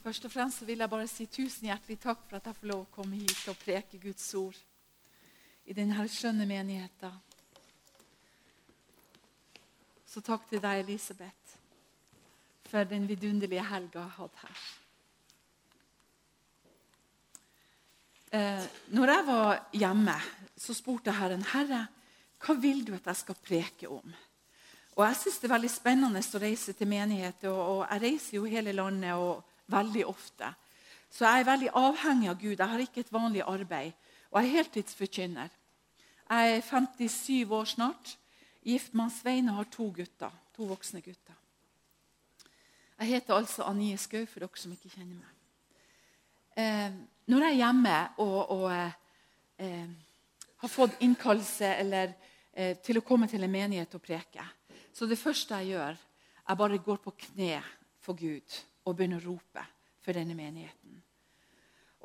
[0.00, 2.84] Først og fremst vil jeg bare si tusen hjertelig takk for at jeg får lov
[2.86, 4.56] å komme hit og preke Guds ord
[5.68, 7.18] i denne skjønne menigheten.
[10.08, 11.58] Så takk til deg, Elisabeth,
[12.66, 14.64] for den vidunderlige helga jeg hatt her.
[18.32, 18.64] Eh,
[18.96, 20.16] når jeg var hjemme,
[20.56, 21.86] så spurte Herren, 'Herre,
[22.40, 24.14] hva vil du at jeg skal preke om?'
[24.96, 27.48] Og Jeg syns det er veldig spennende å reise til menigheter.
[27.48, 30.52] Og, og jeg reiser jo hele landet og veldig ofte.
[31.10, 32.56] Så jeg er veldig avhengig av Gud.
[32.58, 33.92] Jeg har ikke et vanlig arbeid.
[34.30, 35.50] Og jeg er heltidsforkynner.
[36.30, 38.16] Jeg er 57 år snart.
[38.62, 40.30] Gift med Svein og har to gutter.
[40.56, 41.34] To voksne gutter.
[43.00, 45.36] Jeg heter altså Anie Skau, for dere som ikke kjenner meg.
[46.60, 46.90] Eh,
[47.32, 48.66] når jeg er hjemme og, og
[49.64, 49.88] eh,
[50.60, 52.12] har fått innkallelse eller,
[52.52, 54.44] eh, til å komme til en menighet og preke,
[54.92, 55.96] så det første jeg gjør,
[56.44, 57.62] jeg bare går på kne
[58.04, 59.64] for Gud og begynner å rope
[60.00, 61.00] for denne menigheten.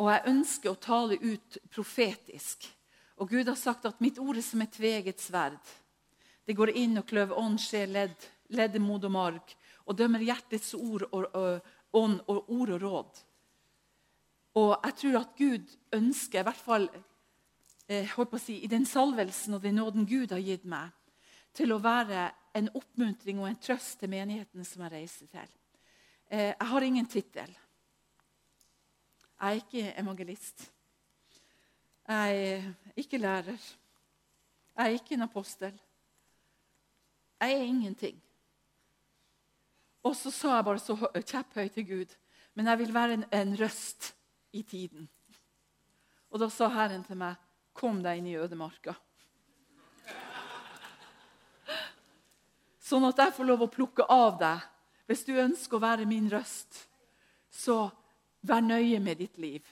[0.01, 2.67] Og jeg ønsker å tale ut profetisk.
[3.15, 5.61] Og Gud har sagt at mitt ord er som et tveget sverd.
[6.45, 11.07] Det går inn og kløver ånd, sjel, ledd, leddemod og marg, og dømmer hjertets ord
[11.11, 11.31] og,
[11.95, 13.23] ånd og ord og råd.
[14.59, 16.87] Og jeg tror at Gud ønsker, i hvert fall
[17.87, 20.91] eh, si, i den salvelsen og den nåden Gud har gitt meg,
[21.55, 25.53] til å være en oppmuntring og en trøst til menighetene som jeg reiser til.
[26.29, 27.57] Eh, jeg har ingen tittel.
[29.35, 30.71] Jeg er ikke evangelist.
[32.07, 33.61] Jeg er ikke lærer.
[34.77, 35.81] Jeg er ikke en apostel.
[37.41, 38.21] Jeg er ingenting.
[40.03, 42.15] Og så sa jeg bare så kjepphøyt til Gud
[42.55, 44.13] men jeg vil være en, en røst
[44.55, 45.09] i tiden.
[46.31, 47.35] Og da sa Herren til meg,
[47.75, 48.95] 'Kom deg inn i ødemarka'.
[52.79, 54.61] Sånn at jeg får lov å plukke av deg.
[55.05, 56.87] Hvis du ønsker å være min røst,
[57.51, 57.89] så
[58.45, 59.65] vær nøye med ditt liv.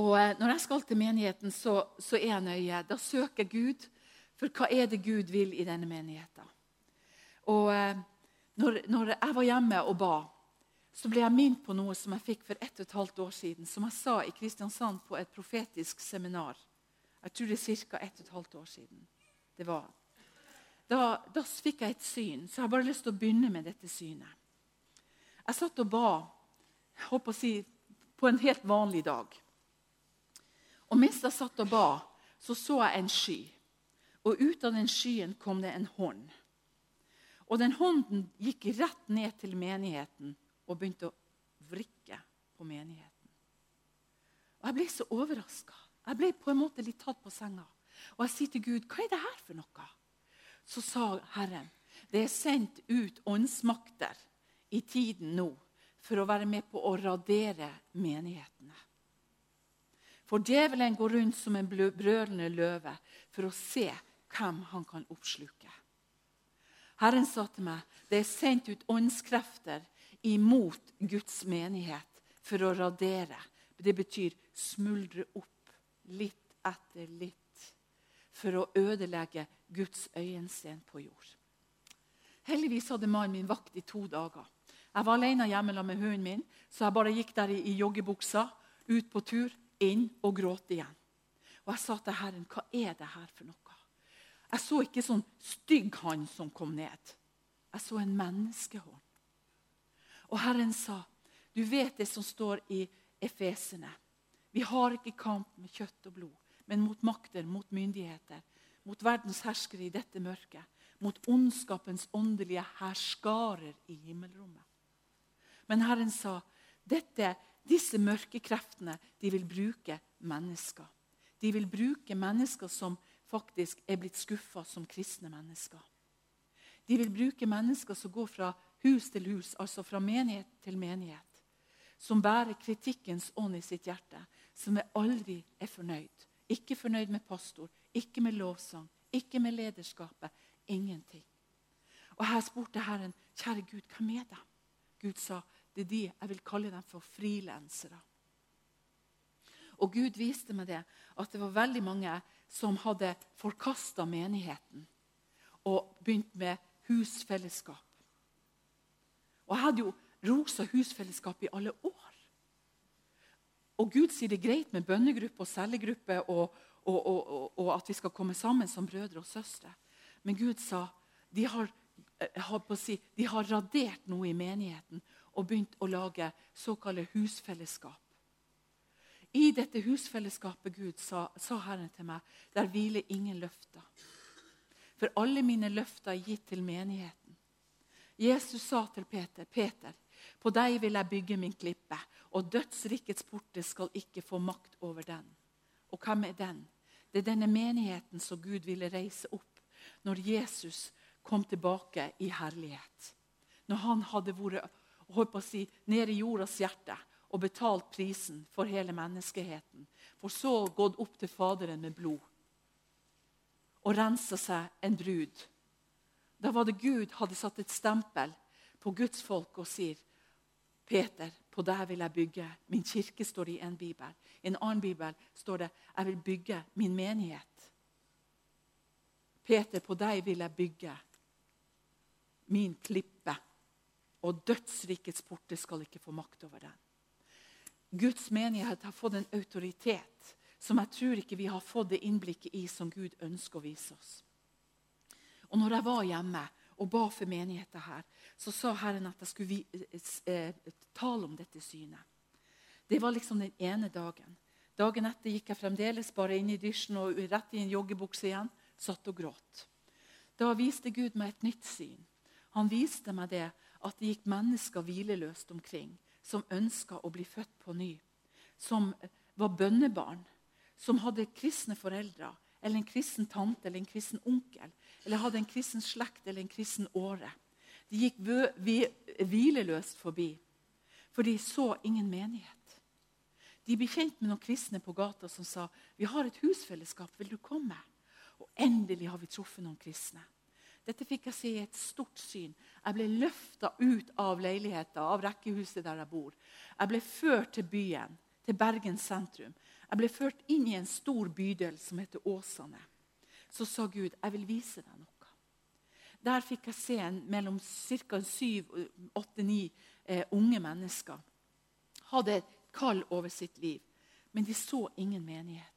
[0.00, 2.82] Og eh, Når jeg skal til menigheten, så, så er jeg nøye.
[2.88, 3.88] Da søker jeg Gud.
[4.38, 6.48] For hva er det Gud vil i denne menigheten?
[7.52, 7.98] Og eh,
[8.58, 10.14] når, når jeg var hjemme og ba,
[10.92, 13.32] så ble jeg minnet på noe som jeg fikk for ett og et halvt år
[13.34, 13.68] siden.
[13.68, 16.58] Som jeg sa i Kristiansand på et profetisk seminar.
[17.22, 17.98] Jeg tror det er ca.
[18.02, 19.08] ett og et halvt år siden.
[19.56, 19.84] det var
[20.92, 23.64] da, da fikk jeg et syn, så jeg har bare lyst til å begynne med
[23.68, 24.28] dette synet.
[25.42, 26.10] Jeg satt og ba
[27.10, 27.56] å si,
[28.16, 29.32] på en helt vanlig dag.
[30.92, 31.86] Og Mens jeg satt og ba,
[32.38, 33.40] så så jeg en sky.
[34.28, 36.28] Og ut av den skyen kom det en hånd.
[37.48, 40.36] Og den hånden gikk rett ned til menigheten
[40.68, 41.16] og begynte å
[41.72, 42.20] vrikke
[42.56, 43.32] på menigheten.
[44.60, 45.74] Og Jeg ble så overraska.
[46.06, 47.64] Jeg ble på en måte litt tatt på senga.
[48.16, 49.88] Og jeg sier til Gud, hva er det her for noe?
[50.72, 51.06] Så sa
[51.36, 51.68] Herren
[52.12, 54.16] det er sendt ut åndsmakter
[54.72, 55.50] i tiden nå
[56.02, 58.74] for å være med på å radere menighetene.
[60.28, 62.94] For djevelen går rundt som en brølende løve
[63.30, 63.90] for å se
[64.32, 65.68] hvem han kan oppsluke.
[67.02, 69.84] Herren sa til meg det er sendt ut åndskrefter
[70.28, 73.38] imot Guds menighet for å radere.
[73.76, 75.72] Det betyr smuldre opp
[76.16, 77.68] litt etter litt
[78.32, 81.30] for å ødelegge Guds øyensten på jord.
[82.48, 84.46] Heldigvis hadde mannen min vakt i to dager.
[84.92, 88.48] Jeg var alene hjemme med hunden min, så jeg bare gikk der i, i joggebuksa,
[88.88, 90.98] ut på tur, inn og gråt igjen.
[91.64, 93.78] Og Jeg sa til Herren, hva er det her for noe?
[94.52, 97.14] Jeg så ikke sånn stygg hånd som kom ned.
[97.72, 99.00] Jeg så en menneskehånd.
[100.32, 100.98] Og Herren sa,
[101.56, 102.82] du vet det som står i
[103.22, 103.90] Efesene.
[104.52, 106.36] Vi har ikke kamp med kjøtt og blod,
[106.68, 108.42] men mot makter, mot myndigheter,
[108.88, 110.64] mot verdens herskere i dette mørket,
[111.02, 114.64] mot ondskapens åndelige herskarer i himmelrommet.
[115.70, 116.40] Men Herren sa
[116.84, 120.86] dette, disse mørke kreftene de vil bruke mennesker.
[121.42, 122.96] De vil bruke mennesker som
[123.30, 125.80] faktisk er blitt skuffa som kristne mennesker.
[126.86, 128.50] De vil bruke mennesker som går fra
[128.82, 131.28] hus til hus, altså fra menighet til menighet.
[131.98, 134.18] Som bærer kritikkens ånd i sitt hjerte,
[134.54, 136.26] som aldri er fornøyd.
[136.50, 140.30] Ikke fornøyd med pastor, ikke med lovsang, ikke med lederskapet.
[140.66, 141.24] Ingenting.
[142.16, 144.44] Og Her spurte Herren, 'Kjære Gud, hva med dem?
[145.02, 145.40] Gud sa,
[145.74, 148.00] 'Det er de jeg vil kalle dem for frilansere'.
[149.78, 150.84] Og Gud viste meg det,
[151.18, 154.86] at det var veldig mange som hadde forkasta menigheten
[155.64, 156.56] og begynt med
[156.88, 157.86] husfellesskap.
[159.46, 159.94] Og Jeg hadde jo
[160.28, 162.12] rosa husfellesskap i alle år.
[163.78, 166.54] Og Gud sier det er greit med bønnegruppe og cellegruppe og,
[166.84, 169.70] og, og, og, at vi skal komme sammen som brødre og søstre.
[170.22, 170.86] Men Gud sa
[171.32, 171.70] de har,
[172.76, 175.02] si, de har radert noe i menigheten.
[175.32, 178.00] og begynt å lage såkalte husfellesskap.
[179.32, 182.20] I dette husfellesskapet Gud sa, sa Herren til meg,
[182.52, 183.80] der hviler ingen løfter.
[185.00, 187.36] For alle mine løfter er gitt til menigheten.
[188.20, 189.96] Jesus sa til Peter, Peter,
[190.38, 191.96] på deg vil jeg bygge min klippe,
[192.36, 195.24] og dødsrikets porter skal ikke få makt over den.
[195.92, 196.62] Og hvem er den?
[197.12, 199.60] Det er denne menigheten som Gud ville reise opp
[200.06, 200.90] når Jesus
[201.22, 203.12] kom tilbake i herlighet.
[203.68, 204.80] Når han hadde vært
[205.12, 206.96] holdt på å si, nede i jordas hjerte
[207.32, 209.86] og betalt prisen for hele menneskeheten.
[210.20, 212.20] For så gått opp til Faderen med blod
[213.82, 215.40] og rensa seg en brud.
[216.38, 218.30] Da var det Gud hadde satt et stempel
[218.82, 219.98] på Guds folk og sier
[220.86, 222.46] Peter, på deg vil jeg bygge.
[222.72, 224.14] Min kirke står i en bibel.
[224.42, 227.68] I en annen bibel står det jeg vil bygge min menighet.
[229.42, 230.94] Peter, på deg vil jeg bygge
[232.54, 233.34] min klippe.
[234.22, 236.78] Og dødsrikets porter skal ikke få makt over den.
[237.90, 242.54] Guds menighet har fått en autoritet som jeg tror ikke vi har fått det innblikket
[242.54, 244.12] i som Gud ønsker å vise oss.
[245.50, 246.42] Og når jeg var hjemme
[246.78, 248.06] og ba for menigheten her,
[248.38, 249.58] så sa Herren at jeg skulle
[250.24, 250.54] eh,
[250.94, 252.11] tale om dette synet.
[252.92, 254.36] Det var liksom den ene dagen.
[254.76, 258.50] Dagen etter gikk jeg fremdeles bare inn i dysjen og rett i en joggebukse igjen.
[258.76, 259.62] Satt og gråt.
[260.36, 261.96] Da viste Gud meg et nytt syn.
[262.52, 267.54] Han viste meg det at det gikk mennesker hvileløst omkring som ønska å bli født
[267.64, 267.94] på ny.
[268.60, 268.92] Som
[269.40, 270.20] var bønnebarn.
[270.76, 272.28] Som hadde kristne foreldre
[272.60, 274.68] eller en kristen tante eller en kristen onkel.
[275.06, 277.32] Eller hadde en kristen slekt eller en kristen åre.
[277.88, 280.34] De gikk hvileløst forbi,
[281.12, 282.61] for de så ingen menighet.
[283.66, 287.34] De ble kjent med noen kristne på gata som sa vi har et husfellesskap, vil
[287.34, 287.78] du komme?
[288.42, 290.22] Og endelig har vi truffet noen kristne.
[290.82, 292.50] Dette fikk jeg se i et stort syn.
[292.82, 296.34] Jeg ble løfta ut av leiligheten, av rekkehuset der jeg bor.
[296.74, 299.54] Jeg ble ført til byen, til Bergen sentrum.
[299.86, 302.80] Jeg ble ført inn i en stor bydel som heter Åsane.
[303.52, 305.06] Så sa Gud, 'Jeg vil vise deg noe'.
[306.24, 308.20] Der fikk jeg se en, mellom ca.
[308.22, 308.70] syv,
[309.14, 309.72] åtte, ni
[310.04, 311.18] eh, unge mennesker.
[312.12, 313.80] Hadde et kall over sitt liv,
[314.32, 315.68] men de så ingen menighet.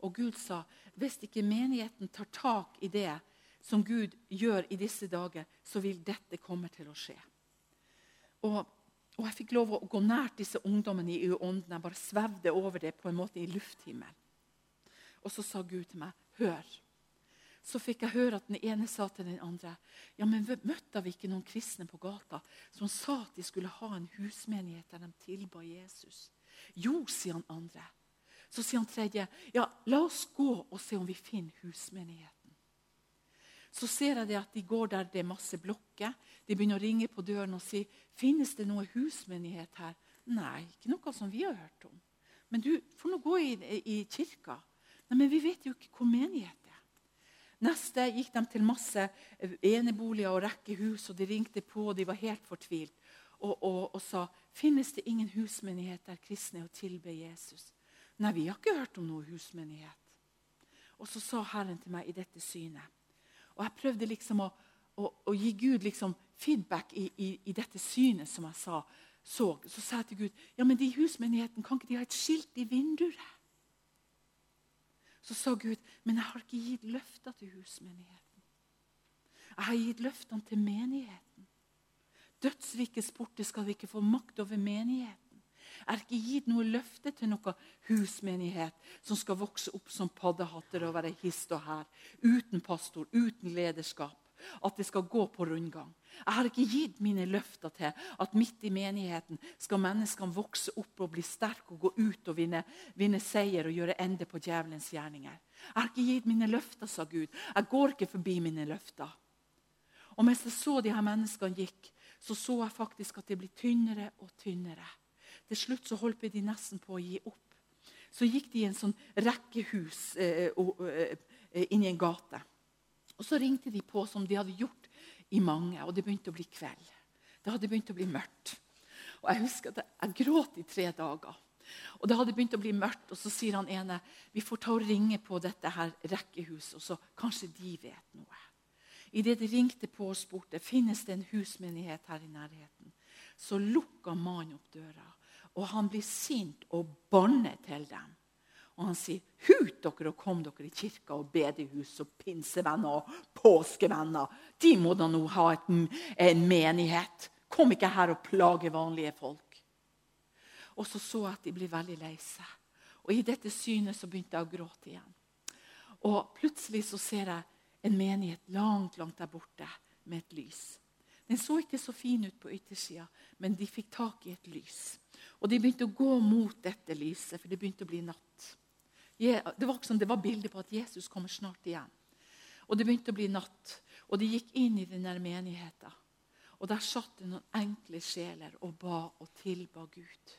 [0.00, 0.62] Og Gud sa,
[0.96, 3.12] hvis ikke menigheten tar tak i det
[3.62, 7.18] som Gud gjør i disse dager, så vil dette komme til å skje.
[8.48, 8.62] Og,
[9.18, 11.74] og Jeg fikk lov å gå nært disse ungdommene i ånden.
[11.74, 14.16] Jeg bare svevde over det på en måte i lufthimmelen.
[15.20, 16.80] Og så sa Gud til meg, 'Hør.'
[17.62, 19.76] Så fikk jeg høre at den ene sa til den andre,
[20.16, 22.40] 'Ja, men møtte vi ikke noen kristne på gata
[22.72, 26.30] som sa at de skulle ha en husmenighet der de tilba Jesus?'
[26.74, 27.84] 'Jo', sier han andre.
[28.50, 32.40] Så sier han tredje, 'Ja, la oss gå og se om vi finner husmenigheten.
[33.70, 36.12] Så ser jeg det at de går der det er masse blokker.
[36.46, 37.84] De begynner å ringe på døren og si
[38.18, 39.94] finnes det noe husmenighet her.
[40.26, 41.94] Nei, ikke noe som vi har hørt om.
[42.50, 43.52] Men du får nå gå i,
[43.86, 44.58] i kirka.
[45.10, 46.59] Nei, Men vi vet jo ikke hvor menighet.
[47.60, 49.08] Neste gikk de til masse
[49.62, 52.94] eneboliger og rekkehus, og de ringte på, og de var helt fortvilt.
[53.40, 54.26] Og, og, og sa
[54.56, 57.70] finnes det ingen husmenighet der kristne er å tilbe Jesus.
[58.20, 60.08] Nei, vi har ikke hørt om noe husmenighet.
[61.00, 62.88] Og så sa Herren til meg i dette synet
[63.60, 64.46] og jeg prøvde liksom å,
[64.96, 68.78] å, å gi Gud liksom feedback i, i, i, dette synet som jeg sa,
[69.20, 69.50] så.
[69.68, 72.16] Så sa jeg til Gud ja, men de i husmenigheten, kan ikke de ha et
[72.16, 73.20] skilt i vinduet?
[75.22, 78.44] Så sa Gud men jeg har ikke gitt løfter til husmenigheten.
[79.56, 81.48] Jeg har gitt løftene til menigheten.
[82.40, 85.42] Dødsrikets borte skal vi ikke få makt over menigheten.
[85.80, 87.54] Jeg har ikke gitt noe løfte til noe
[87.88, 91.84] husmenighet som skal vokse opp som paddehatter og være hist og her.
[92.24, 94.19] Uten pastor, uten lederskap.
[94.66, 95.92] At det skal gå på rundgang.
[96.20, 101.04] Jeg har ikke gitt mine løfter til at midt i menigheten skal menneskene vokse opp
[101.04, 102.64] og bli sterke og gå ut og vinne,
[102.98, 105.38] vinne seier og gjøre ende på djevelens gjerninger.
[105.60, 107.28] Jeg har ikke gitt mine løfter, sa Gud.
[107.28, 109.10] Jeg går ikke forbi mine løfter.
[110.16, 113.48] Og mens jeg så de her menneskene gikk, så så jeg faktisk at de ble
[113.56, 114.88] tynnere og tynnere.
[115.48, 117.38] Til slutt så holdt de nesten på å gi opp.
[118.10, 121.16] Så gikk de i en sånn rekkehus eh, og, eh,
[121.70, 122.42] inn i en gate.
[123.20, 124.88] Og Så ringte de på som de hadde gjort
[125.30, 126.88] i mange, og det begynte å bli kveld.
[127.44, 128.56] Det hadde begynt å bli mørkt.
[129.20, 131.36] Og Jeg husker at jeg gråt i tre dager.
[132.00, 134.00] Og Det hadde begynt å bli mørkt, og så sier han ene
[134.32, 138.40] vi får ta og ringe på dette her rekkehuset, og så kanskje de vet noe.
[139.12, 142.92] Idet de ringte på og spurte finnes det en husmenighet her i nærheten,
[143.36, 145.06] så lukka mannen opp døra
[145.58, 148.16] og han blir sint og banner til dem.
[148.80, 153.10] Og han sier, 'Hut dere og kom dere i kirka og bedehus og pinsevenner og
[153.36, 155.68] påskevenner.' De må da nå ha et,
[156.16, 157.28] en menighet.
[157.48, 159.60] Kom ikke her og plage vanlige folk.
[160.76, 162.56] Og så så jeg at de ble veldig lei seg.
[163.04, 165.14] Og i dette synet så begynte jeg å gråte igjen.
[166.08, 167.42] Og plutselig så ser jeg
[167.82, 169.68] en menighet langt, langt der borte
[170.04, 170.78] med et lys.
[171.28, 173.04] Den så ikke så fin ut på yttersida,
[173.38, 174.98] men de fikk tak i et lys.
[175.40, 178.48] Og de begynte å gå mot dette lyset, for det begynte å bli natt.
[179.20, 181.90] Det var, som det var bilde på at Jesus kommer snart igjen.
[182.70, 185.92] Og Det begynte å bli natt, og de gikk inn i den menigheten.
[186.60, 190.36] Og Der satt det noen enkle sjeler og ba og tilba Gud.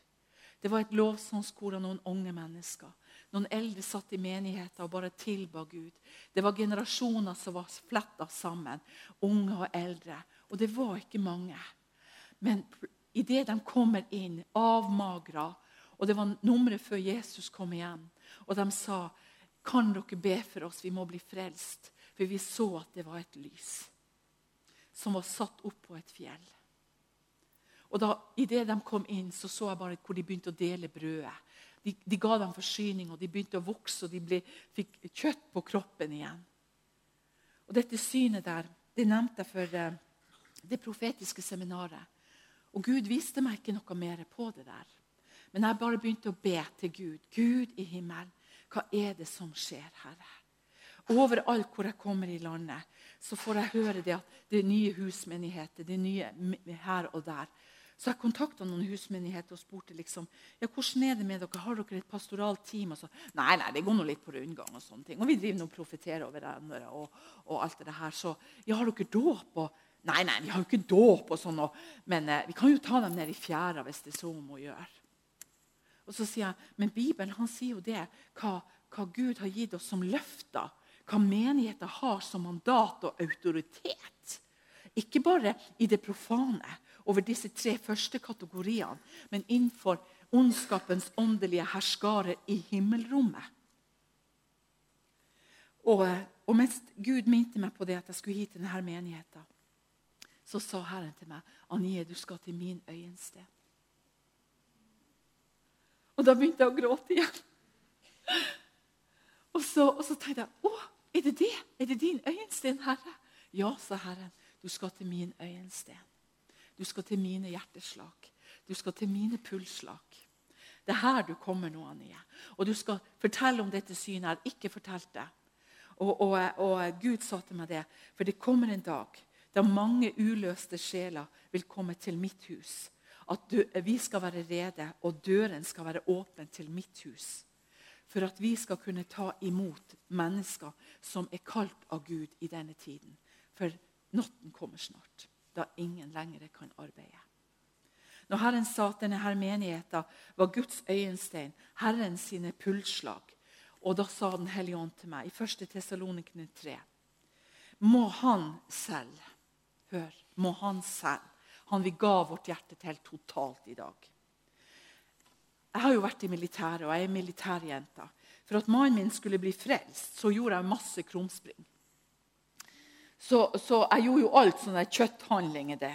[0.61, 2.89] Det var et lovsangskor av noen unge mennesker.
[3.33, 5.93] Noen eldre satt i menigheten og bare tilba Gud.
[6.33, 8.81] Det var generasjoner som var fletta sammen,
[9.25, 10.19] unge og eldre.
[10.49, 11.57] Og det var ikke mange.
[12.39, 12.61] Men
[13.13, 15.47] idet de kommer inn, avmagra,
[15.97, 18.05] og det var nummeret før Jesus kom igjen,
[18.51, 19.05] og de sa
[19.63, 21.91] kan dere be for oss, vi må bli frelst.
[22.17, 23.69] For vi så at det var et lys
[25.01, 26.49] som var satt opp på et fjell.
[27.91, 30.91] Og da, Idet de kom inn, så så jeg bare hvor de begynte å dele
[30.91, 31.33] brødet.
[31.81, 34.41] De, de ga dem forsyning, og de begynte å vokse, og de ble,
[34.75, 36.43] fikk kjøtt på kroppen igjen.
[37.67, 39.95] Og Dette synet der det nevnte jeg for eh,
[40.67, 42.19] det profetiske seminaret.
[42.75, 44.91] Og Gud viste meg ikke noe mer på det der.
[45.51, 47.25] Men jeg bare begynte å be til Gud.
[47.33, 48.31] Gud i himmelen,
[48.71, 50.37] hva er det som skjer, Herre?
[51.11, 52.87] Overalt hvor jeg kommer i landet,
[53.19, 55.83] så får jeg høre det at det er nye husmenigheter.
[55.83, 57.49] det er nye her og der.
[58.01, 60.25] Så jeg kontakta noen husmenigheter og spurte liksom,
[60.57, 61.59] ja, hvordan er det med dere.
[61.61, 62.95] Har dere et pastoralt team?
[62.95, 64.71] Og så, nei, nei, det går nå litt på rundgang.
[64.73, 65.19] Og sånne ting.
[65.21, 66.81] Og vi driver nå og profeterer over hverandre.
[66.97, 68.15] Og, og, alt det her.
[68.17, 68.33] Så
[68.65, 69.61] ja, har dere dåp?
[69.61, 71.59] Og Nei, nei, vi har jo ikke dåp, og sånn,
[72.09, 74.55] men eh, vi kan jo ta dem ned i fjæra hvis det er så om
[74.55, 75.00] å gjøre.
[76.11, 78.03] Og så sier jeg, Men Bibelen han sier jo det,
[78.35, 78.57] hva,
[78.91, 80.67] hva Gud har gitt oss som løfter.
[81.07, 84.39] Hva menigheter har som mandat og autoritet.
[84.99, 86.77] Ikke bare i det profane,
[87.07, 88.99] over disse tre første kategoriene,
[89.31, 89.97] men innenfor
[90.35, 93.47] ondskapens åndelige herskarer i himmelrommet.
[95.87, 96.03] Og,
[96.45, 99.47] og mens Gud minte meg på det at jeg skulle hit til denne menigheten,
[100.45, 101.41] så sa Herren til meg,
[101.71, 103.60] 'Anie, du skal til min øyensten.'
[106.15, 107.41] Og da begynte jeg å gråte igjen.
[109.53, 110.71] Og så, og så tenkte jeg, 'Å,
[111.13, 111.53] er det det?
[111.79, 113.17] Er det din øyensten, Herre?'
[113.53, 114.31] 'Ja', sa Herren.
[114.61, 115.97] 'Du skal til min øyensten.
[116.77, 118.31] Du skal til mine hjerteslag.
[118.67, 120.27] Du skal til mine pulsslag.'
[120.85, 122.17] Det er her du kommer nå, Anie.
[122.57, 124.39] Og du skal fortelle om dette synet.
[124.43, 125.27] Jeg ikke fortalt det.
[125.97, 127.83] Og, og, og Gud sa til meg det.
[128.15, 129.07] For det kommer en dag
[129.55, 132.89] da mange uløste sjeler vil komme til mitt hus.
[133.29, 133.53] At
[133.85, 137.45] vi skal være rede, og døren skal være åpen til mitt hus.
[138.07, 142.73] For at vi skal kunne ta imot mennesker som er kalt av Gud i denne
[142.73, 143.17] tiden.
[143.55, 143.71] For
[144.11, 147.19] natten kommer snart, da ingen lenger kan arbeide.
[148.27, 150.03] Når Herren sa at denne her menigheten
[150.37, 153.21] var Guds øyenstein, Herren sine pulsslag,
[153.81, 155.67] og da sa Den hellige ånd til meg i 1.
[155.69, 156.77] Tessalonikene 3
[157.81, 159.17] må Han selv
[159.91, 161.30] Hør, må han selv,
[161.71, 164.07] han vi ga vårt hjerte til totalt i dag.
[165.71, 168.07] Jeg har jo vært i militæret, og jeg er militærjenta.
[168.43, 171.61] For at mannen min skulle bli frelst, så gjorde jeg masse krumspring.
[173.21, 175.79] Så, så jeg gjorde jo alt sånne kjøtthandlinger.
[175.79, 175.93] det.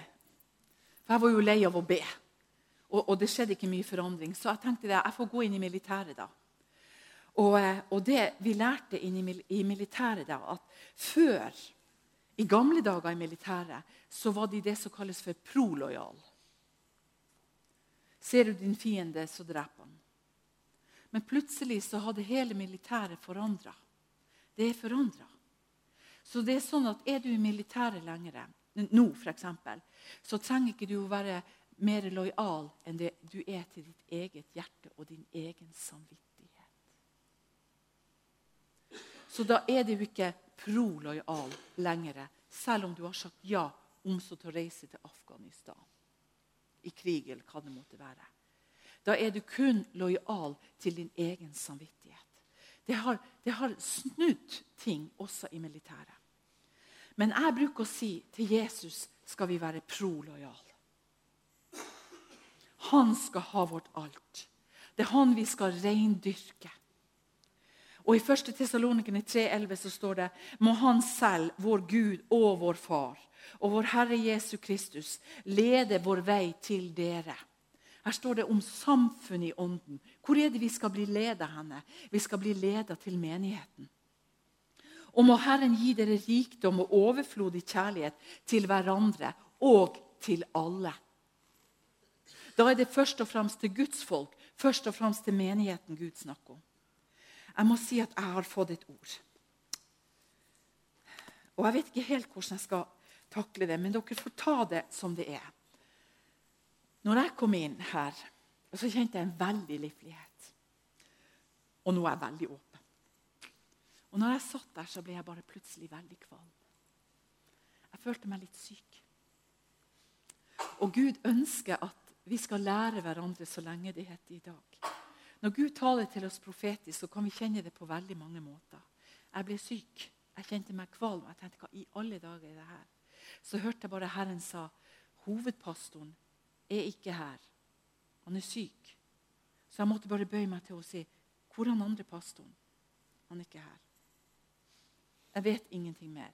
[1.05, 2.01] For jeg var jo lei av å be.
[2.95, 4.33] Og, og, det skjedde ikke mye forandring.
[4.33, 6.29] Så jeg tenkte det, jeg får gå inn i militæret da.
[7.37, 11.51] Og, eh, og det vi lærte inn i, i militæret da, at før
[12.37, 16.19] i gamle dager i militæret så var de det som kalles for prolojal.
[18.21, 19.99] Ser du din fiende, så dreper han.
[21.11, 23.73] Men plutselig så hadde hele militæret forandra.
[24.55, 25.27] Det er forandra.
[26.23, 28.43] Så det er sånn at er du i militæret lenger,
[28.75, 29.47] nå f.eks.,
[30.23, 31.41] så trenger ikke du å være
[31.87, 36.27] mer lojal enn det du er til ditt eget hjerte og din egen samvittighet.
[39.29, 43.67] Så da er det jo ikke prolojal lenger, selv om du har sagt ja
[44.07, 45.85] om så til å reise til Afghanistan
[46.87, 48.27] i krig eller hva det måtte være.
[49.07, 52.23] Da er du kun lojal til din egen samvittighet.
[52.87, 56.15] Det har, det har snudd ting også i militæret.
[57.17, 60.75] Men jeg bruker å si til Jesus skal vi være prolojale.
[62.93, 64.43] Han skal ha vårt alt.
[64.95, 66.71] Det er han vi skal reindyrke.
[68.07, 68.53] Og I 1.
[68.55, 70.29] Tessalonikerne 3,11 så står det
[70.63, 73.19] må Han selv, vår Gud og vår Far,
[73.59, 77.35] og vår Herre Jesu Kristus, lede vår vei til dere.
[78.07, 79.99] Her står det om samfunnet i ånden.
[80.23, 81.81] Hvor er det vi skal bli ledet henne?
[82.11, 83.89] Vi skal bli ledet til menigheten.
[85.19, 88.15] Og må Herren gi dere rikdom og overflodig kjærlighet
[88.47, 89.33] til hverandre
[89.65, 90.93] og til alle
[92.57, 96.15] Da er det først og fremst til Guds folk, først og fremst til menigheten Gud
[96.15, 96.63] snakker om.
[97.57, 99.17] Jeg må si at jeg har fått et ord.
[101.57, 102.85] Og Jeg vet ikke helt hvordan jeg skal
[103.33, 105.53] takle det, men dere får ta det som det er.
[107.07, 108.13] Når jeg kom inn her,
[108.77, 110.49] så kjente jeg en veldig livlighet.
[111.87, 112.83] Og nå er jeg veldig åpen.
[114.13, 116.53] Og når jeg satt der, så ble jeg bare plutselig veldig kvalm.
[117.93, 119.01] Jeg følte meg litt syk.
[120.85, 124.96] Og Gud ønsker at vi skal lære hverandre så lenge det heter i dag.
[125.43, 128.81] Når Gud taler til oss profetisk, så kan vi kjenne det på veldig mange måter.
[129.35, 130.07] Jeg ble syk.
[130.37, 131.25] Jeg kjente meg kvalm.
[131.29, 132.87] Jeg tenkte, hva i alle dager er det her?
[133.43, 134.69] Så hørte jeg bare Herren sa
[135.27, 136.15] hovedpastoren
[136.71, 137.39] er ikke her.
[138.25, 138.97] Han er syk.
[139.71, 141.05] Så jeg måtte bare bøye meg til å si
[141.55, 142.53] hvor er den andre pastoren?
[143.29, 143.79] Han er ikke her.
[145.37, 146.33] Jeg vet ingenting mer.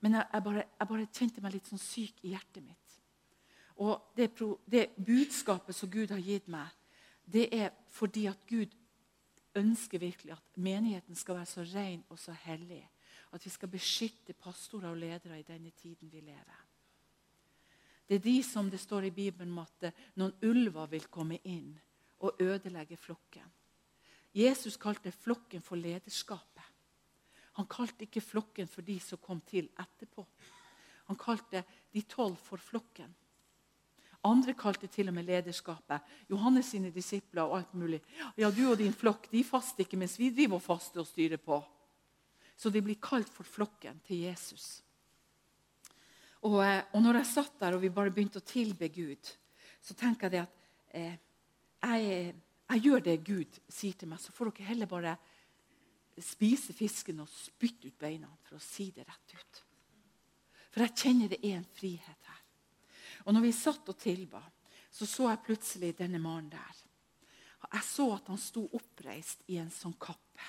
[0.00, 2.96] Men jeg, jeg, bare, jeg bare, kjente meg litt sånn syk i hjertet mitt.
[3.82, 4.28] Og det,
[4.66, 6.70] det, budskapet som Gud har gitt meg,
[7.32, 8.72] det er fordi at Gud
[9.58, 12.82] ønsker virkelig at menigheten skal være så ren og så hellig.
[13.32, 16.64] At vi skal beskytte pastorer og ledere i denne tiden vi lever.
[18.08, 21.74] Det er de som det står i Bibelen om at noen ulver vil komme inn
[22.24, 23.44] og ødelegge flokken.
[24.34, 26.64] Jesus kalte flokken for lederskapet.
[27.58, 30.24] Han kalte ikke flokken for de som kom til etterpå.
[31.08, 33.12] Han kalte de tolv for flokken.
[34.26, 36.02] Andre kalte til og med lederskapet.
[36.30, 38.00] Johannes sine disipler og alt mulig.
[38.36, 41.38] Ja, du og din flokk de faster ikke mens vi driver og faster og styrer
[41.38, 41.60] på.
[42.58, 44.80] Så de blir kalt for flokken til Jesus.
[46.42, 49.30] Og, eh, og når jeg satt der og vi bare begynte å tilbe Gud,
[49.82, 51.16] så tenker jeg at eh,
[51.78, 52.34] jeg,
[52.68, 54.22] jeg, gjør det Gud sier til meg.
[54.22, 55.14] Så får dere heller bare
[56.18, 59.62] spise fisken og spytte ut beina, for å si det rett ut.
[60.74, 62.27] For jeg kjenner det er en frihet.
[63.28, 64.40] Og når vi satt og tilba,
[64.90, 66.78] så så jeg plutselig denne mannen der.
[67.68, 70.46] Jeg så at han sto oppreist i en sånn kappe.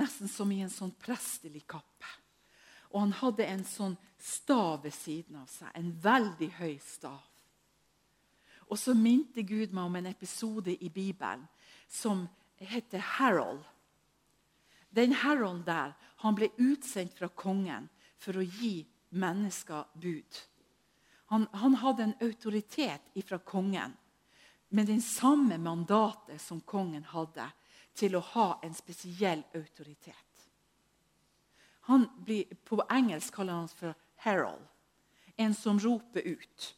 [0.00, 2.10] Nesten som i en sånn prestelig kappe.
[2.90, 5.70] Og han hadde en sånn stav ved siden av seg.
[5.78, 7.22] En veldig høy stav.
[8.66, 11.46] Og så minte Gud meg om en episode i Bibelen
[11.86, 12.26] som
[12.58, 13.62] heter Harold.
[14.90, 15.94] Den Harold der
[16.24, 17.86] han ble utsendt fra kongen
[18.18, 20.42] for å gi mennesker bud.
[21.30, 23.92] Han, han hadde en autoritet fra kongen
[24.68, 27.46] med den samme mandatet som kongen hadde
[27.94, 30.44] til å ha en spesiell autoritet.
[31.90, 33.94] Han blir, på engelsk kaller han for
[34.26, 34.62] herald,
[35.36, 36.68] en som roper ut.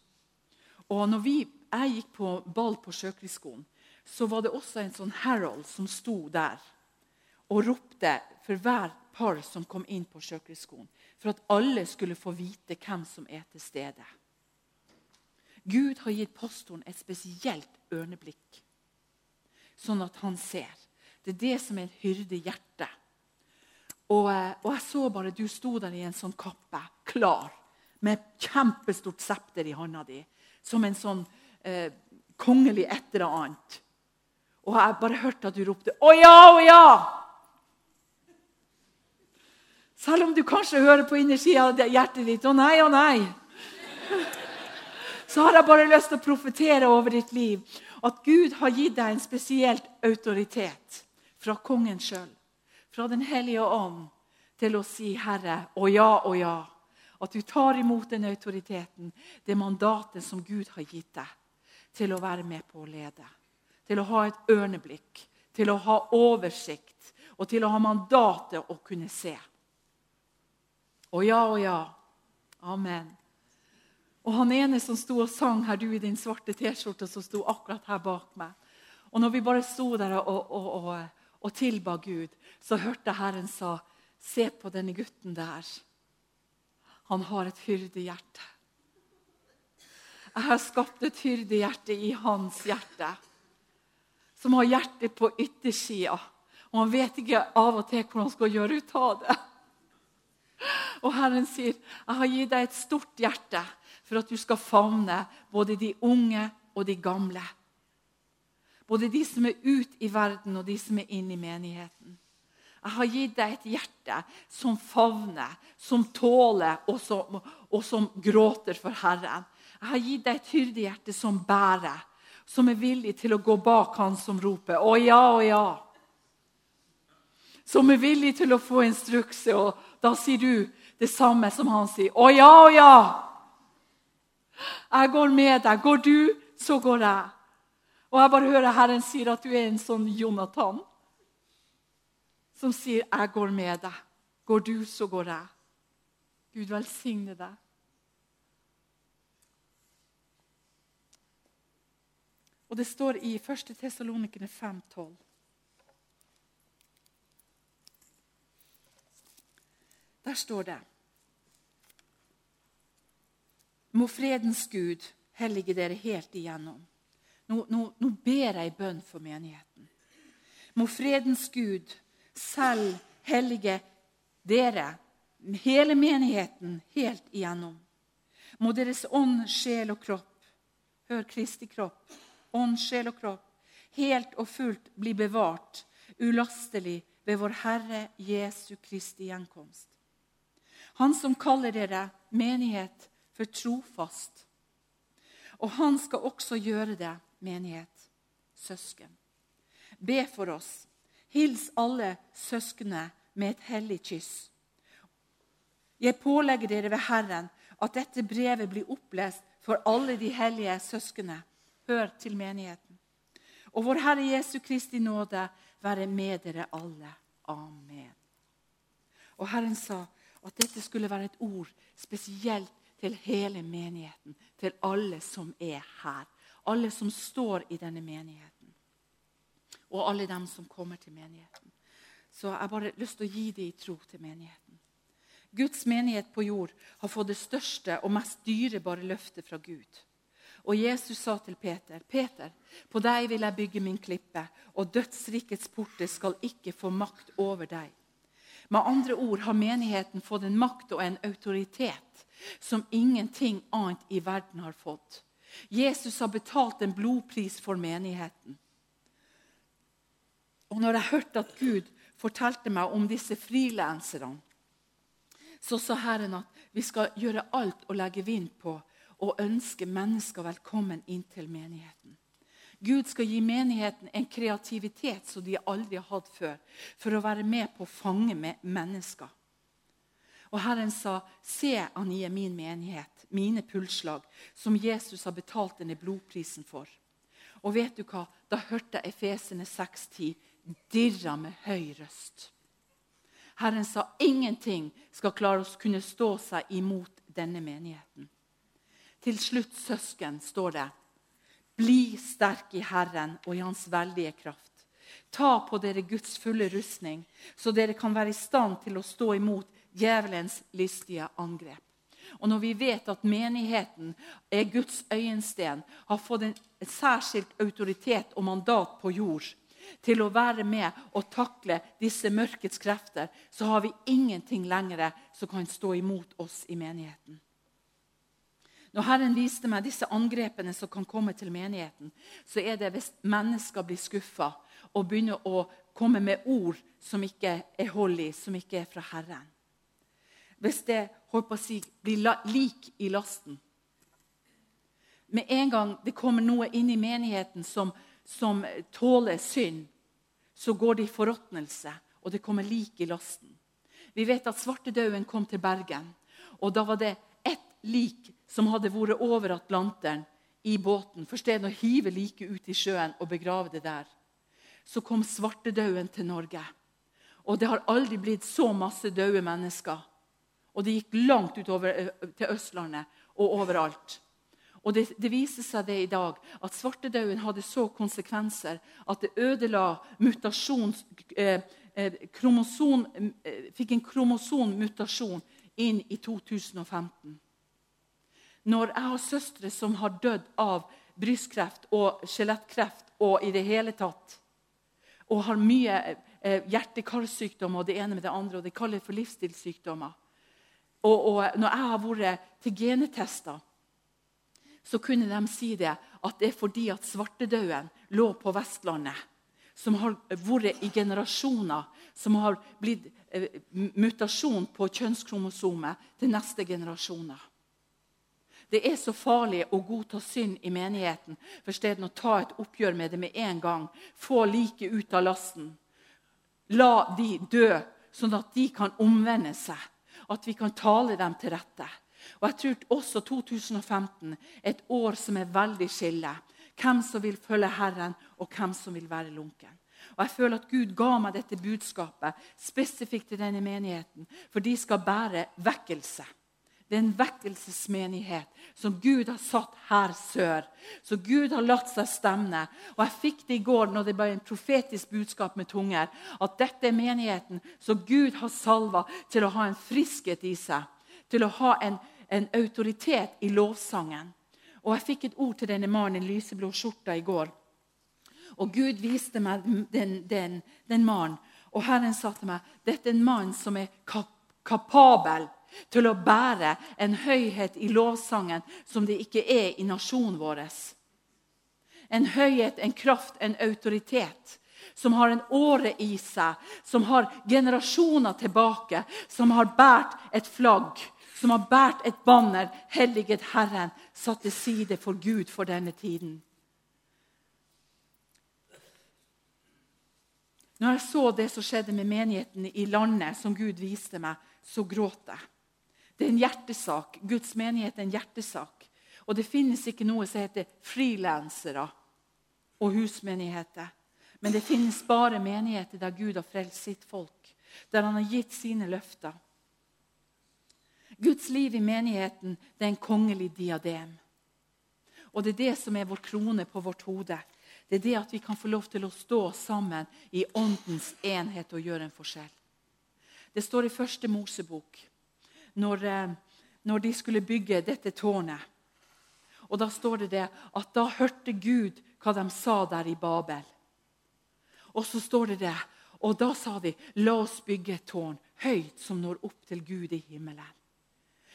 [0.93, 1.37] Og når vi,
[1.73, 3.65] jeg gikk på ball på Sjøkrigsskolen,
[4.05, 6.61] så var det også en sånn herald som sto der
[7.53, 10.89] og ropte for hver par som kom inn på Sjøkrigsskolen,
[11.21, 14.05] for at alle skulle få vite hvem som er til stede.
[15.63, 18.63] Gud har gitt pastoren et spesielt ørneblikk,
[19.79, 20.71] sånn at han ser.
[21.23, 22.89] Det er det som er et hyrdehjerte.
[24.11, 27.53] Og, eh, og, jeg så bare du sto der i en sånn kappe, klar,
[28.03, 30.19] med kjempestort septer i hånda di,
[30.63, 31.23] som en sånn
[31.63, 31.93] eh,
[32.37, 33.79] kongelig et eller annet.
[34.67, 37.19] Og jeg bare hørte at du ropte 'Å ja, å ja!'
[39.95, 43.42] Selv om du kanskje hører på innersida av hjertet ditt 'Å nei, å nei'
[45.33, 48.99] så har jeg bare lyst til å profetere over ditt liv at Gud har gitt
[48.99, 50.99] deg en spesielt autoritet
[51.41, 52.29] fra kongen sjøl,
[52.93, 54.09] fra Den hellige ånd,
[54.61, 56.67] til å si 'Herre, å ja, å ja'.
[57.21, 59.13] At du tar imot den autoriteten,
[59.45, 61.29] det mandatet som Gud har gitt deg,
[61.95, 63.25] til å være med på å lede.
[63.87, 68.75] Til å ha et ørneblikk, til å ha oversikt og til å ha mandatet å
[68.85, 69.39] kunne se.
[71.11, 71.81] Å ja, å ja.
[72.63, 73.22] Amen.
[74.23, 77.43] Og han ene som sto og sang her, du i din svarte T-skjorte, som sto
[77.51, 78.55] akkurat her bak meg.
[79.11, 82.31] Og når vi bare sto der og, og, og, og tilba Gud,
[82.63, 83.77] så hørte Herren sa,
[84.23, 85.67] se på denne gutten der.
[87.11, 88.47] Han har et hyrdehjerte.
[90.33, 93.11] Jeg har skapt et hyrdehjerte i hans hjerte,
[94.39, 96.17] som har hjertet på yttersida.
[96.73, 99.37] Og han vet ikke av og til hvordan han skal gjøre ut av det.
[101.03, 103.67] Og Herren sier, 'Jeg har gitt deg et stort hjerte'
[104.03, 107.43] for at du skal favne både de unge og de gamle.
[108.89, 112.19] Både de som er ute i verden, og de som er inne i menigheten.
[112.83, 114.17] Jeg har gitt deg et hjerte
[114.51, 117.39] som favner, som tåler, og som,
[117.71, 119.47] og som gråter for Herren.
[119.79, 122.03] Jeg har gitt deg et hyrdehjerte som bærer,
[122.47, 125.79] som er villig til å gå bak han som roper 'Å ja, å ja'.
[127.65, 131.89] Som er villig til å få instrukser, og da sier du det samme som han
[131.89, 132.11] sier.
[132.11, 133.32] 'Å ja, å ja'.
[134.93, 135.83] Jeg går med deg.
[135.83, 137.31] Går du, så går jeg.
[138.13, 140.83] Og jeg bare hører Herren sier at du er en sånn Jonathan.
[142.55, 144.03] Som sier, 'Jeg går med deg'.
[144.45, 145.47] Går du, så går jeg.
[146.55, 147.55] Gud velsigne deg.
[152.69, 153.77] Og det står i 1.
[153.77, 155.17] Tessalonikene 5,12.
[160.25, 160.79] Der står det
[163.93, 165.05] Må fredens Gud
[165.39, 166.81] hellige dere helt igjennom.
[167.47, 169.89] Nå, nå, nå ber jeg bønn for menigheten.
[170.75, 171.93] Må fredens Gud
[172.39, 172.97] selv
[173.29, 173.79] hellige
[174.49, 174.95] dere,
[175.63, 177.75] hele menigheten, helt igjennom.
[178.63, 180.33] Må deres ånd, sjel og kropp
[181.13, 182.13] Hør Kristi kropp.
[182.57, 183.49] Ånd, sjel og kropp.
[183.99, 185.85] Helt og fullt bli bevart,
[186.25, 189.87] ulastelig, ved vår Herre Jesu Kristi gjenkomst.
[190.99, 194.47] Han som kaller dere menighet for trofast.
[195.63, 198.09] Og han skal også gjøre det, menighet,
[198.55, 199.11] søsken.
[199.99, 200.87] Be for oss.
[201.33, 204.51] Hils alle søsknene med et hellig kyss.
[206.03, 207.49] Jeg pålegger dere ved Herren
[207.83, 211.39] at dette brevet blir opplest for alle de hellige søsknene.
[211.89, 212.99] Hør til menigheten.
[213.73, 215.47] Og vår Herre Jesu Kristi nåde
[215.83, 217.15] være med dere alle.
[217.49, 218.13] Amen.
[219.39, 220.05] Og Herren sa
[220.43, 226.27] at dette skulle være et ord spesielt til hele menigheten, til alle som er her.
[226.71, 228.69] Alle som står i denne menigheten.
[229.91, 231.73] Og alle dem som kommer til menigheten.
[232.31, 234.79] Så jeg har bare lyst til å gi dem i tro til menigheten.
[235.51, 236.71] Guds menighet på jord
[237.03, 239.99] har fått det største og mest dyrebare løftet fra Gud.
[240.63, 242.53] Og Jesus sa til Peter, 'Peter,
[242.89, 247.67] på deg vil jeg bygge min klippe,' 'og dødsrikets porter skal ikke få makt over
[247.67, 247.93] deg.'
[248.71, 252.27] Med andre ord har menigheten fått en makt og en autoritet
[252.61, 255.23] som ingenting annet i verden har fått.
[255.69, 258.57] Jesus har betalt en blodpris for menigheten.
[260.73, 264.41] Og når jeg hørte at Gud fortalte meg om disse frilanserne,
[265.63, 268.75] så sa Herren at vi skal gjøre alt og legge vind på
[269.23, 272.17] og ønske mennesker velkommen inn til menigheten.
[272.83, 276.57] Gud skal gi menigheten en kreativitet som de aldri har hatt før,
[276.99, 279.31] for å være med på å fange med mennesker.
[280.53, 284.23] Og Herren sa, 'Se, han gir min menighet, mine pulsslag,
[284.55, 286.89] som Jesus har betalt denne blodprisen for.'
[287.63, 288.27] Og vet du hva?
[288.51, 290.35] Da hørte jeg Efesene 6,10
[290.91, 292.51] dirra med høy røst.
[293.55, 298.29] Herren sa ingenting skal klare å kunne stå seg imot denne menigheten.
[299.21, 300.89] Til slutt, søsken, står det
[301.77, 304.71] bli sterk i Herren og i Hans veldige kraft.
[305.33, 307.25] Ta på dere Guds fulle rustning,
[307.57, 311.83] så dere kan være i stand til å stå imot djevelens listige angrep.
[312.41, 314.15] Og Når vi vet at menigheten
[314.51, 316.55] er Guds øyensten, har fått en
[316.87, 319.55] særskilt autoritet og mandat på jord
[320.03, 325.49] til å være med og takle disse mørkets krefter, så har vi ingenting lenger som
[325.49, 327.41] kan stå imot oss i menigheten.
[328.93, 332.13] Når Herren viste meg disse angrepene som kan komme til menigheten,
[332.45, 334.51] så er det hvis mennesker blir skuffa
[334.93, 335.65] og begynner å
[335.97, 339.49] komme med ord som ikke er hold i, som ikke er fra Herren.
[340.63, 341.59] Hvis det holdt på
[342.07, 343.59] blir lik i lasten.
[345.27, 347.91] Med en gang det kommer noe inn i menigheten som,
[348.25, 349.87] som tåler synd,
[350.55, 353.49] så går det i forråtnelse, og det kommer lik i lasten.
[354.13, 356.13] Vi vet at svartedauden kom til Bergen,
[356.61, 360.27] og da var det ett lik som hadde vært over Atlanteren
[360.63, 364.05] i båten, for stedet å hive liket ut i sjøen og begrave det der.
[364.85, 366.63] Så kom svartedauden til Norge.
[367.49, 369.99] Og det har aldri blitt så masse døde mennesker.
[370.73, 373.05] Og det gikk langt utover til Østlandet
[373.37, 374.21] og overalt.
[374.83, 379.31] Og det, det, viser seg det i dag at svartedauden hadde så konsekvenser at det
[379.37, 381.05] ødela mutasjons...
[381.37, 381.63] eh,
[382.33, 383.07] kromoson,
[383.45, 385.43] eh, Fikk en kromosonmutasjon
[385.77, 387.39] inn i 2015.
[388.65, 393.95] Når jeg har søstre som har dødd av brystkreft og skjelettkreft og i det hele
[393.95, 394.39] tatt,
[395.31, 396.01] og har mye
[396.43, 400.19] eh, hjerte-karsykdommer og det ene med det andre, og det kaller for livsstilssykdommer
[401.03, 403.59] og, og, Når jeg har vært til genetester,
[404.85, 409.17] så kunne de si det at det er fordi at svartedauden lå på Vestlandet,
[409.75, 417.41] som har vært i generasjoner, som har blitt eh, mutasjon på kjønnskromosomet til neste generasjoner.
[418.73, 422.95] Det er så farlig å godta synd i menigheten for stedet å ta et oppgjør
[422.97, 423.89] med det med en gang.
[424.17, 425.67] Få liket ut av lasten.
[426.73, 427.69] La de dø,
[428.17, 429.77] sånn at de kan omvende seg.
[430.33, 431.89] At vi kan tale dem til rette.
[432.41, 436.35] Og jeg tror også 2015 er et år som er veldig skille.
[436.83, 439.79] hvem som vil følge Herren, og hvem som vil være lunken.
[440.17, 444.77] Og Jeg føler at Gud ga meg dette budskapet spesifikt til denne menigheten, for de
[444.77, 446.25] skal bære vekkelse.
[446.93, 450.67] Det er en vekkelsesmenighet som Gud har satt her sør.
[451.03, 452.67] Så Gud har latt seg stemne.
[452.99, 456.11] Og Jeg fikk det i går når det ble en profetisk budskap med tunger.
[456.37, 460.85] At dette er menigheten som Gud har salva til å ha en friskhet i seg.
[461.33, 461.97] Til å ha en,
[462.29, 464.29] en autoritet i lovsangen.
[464.85, 467.49] Og Jeg fikk et ord til denne mannen i lyseblå skjorta i går.
[468.61, 469.65] Og Gud viste meg
[469.97, 470.61] den, den,
[470.93, 471.41] den mannen.
[471.73, 475.49] Og Herren sa til meg dette er en mann som er kapabel
[475.93, 480.65] til å bære en høyhet i lovsangen som det ikke er i nasjonen vår.
[482.13, 484.59] En høyhet, en kraft, en autoritet
[484.95, 486.55] som har en åre i seg,
[486.85, 490.99] som har generasjoner tilbake, som har båret et flagg,
[491.41, 496.41] som har båret et banner, helliget Herren, satt til side for Gud for denne tiden.
[500.83, 504.35] Når jeg så det som skjedde med menigheten i landet, som Gud viste meg,
[504.67, 505.52] så gråt jeg.
[506.23, 507.17] Det er en hjertesak.
[507.27, 508.85] Guds menighet er en hjertesak.
[509.27, 511.83] Og det finnes ikke noe som heter frilansere
[512.79, 513.89] og husmenigheter.
[514.39, 517.51] Men det finnes bare menigheter der Gud har frelst sitt folk,
[517.91, 519.35] der han har gitt sine løfter.
[521.19, 524.15] Guds liv i menigheten det er en kongelig diadem.
[525.35, 527.41] Og det er det som er vår krone på vårt hode.
[527.91, 531.75] Det er det at vi kan få lov til å stå sammen i åndens enhet
[531.75, 532.53] og gjøre en forskjell.
[533.51, 535.09] Det står i første Mosebok
[535.75, 536.31] når, eh,
[536.85, 538.61] når de skulle bygge dette tårnet.
[539.71, 543.65] Og Da står det det at da hørte Gud hva de sa der i Babel.
[544.95, 545.77] Og så står det det,
[546.21, 550.13] og da sa de la oss bygge et tårn høyt som når opp til Gud
[550.13, 550.75] i himmelen.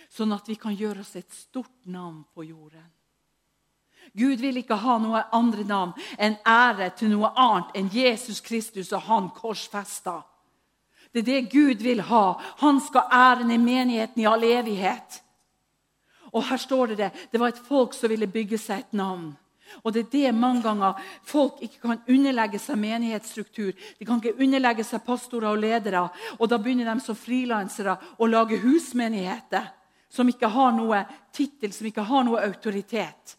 [0.09, 2.85] Sånn at vi kan gjøre oss et stort navn på jorden.
[4.13, 8.93] Gud vil ikke ha noe andre navn enn ære til noe annet enn Jesus Kristus
[8.95, 10.21] og han korsfesta.
[11.13, 12.25] Det er det Gud vil ha.
[12.61, 15.21] Han skal æren i menigheten i all evighet.
[16.33, 17.11] Og her står det det.
[17.31, 19.31] Det var et folk som ville bygge seg et navn.
[19.83, 23.73] Og det er det mange ganger folk ikke kan underlegge seg menighetsstruktur.
[23.99, 26.05] De kan ikke underlegge seg pastorer og ledere.
[26.39, 29.73] Og da begynner de som frilansere å lage husmenigheter
[30.09, 31.03] som ikke har noe
[31.35, 33.35] tittel, som ikke har noe autoritet.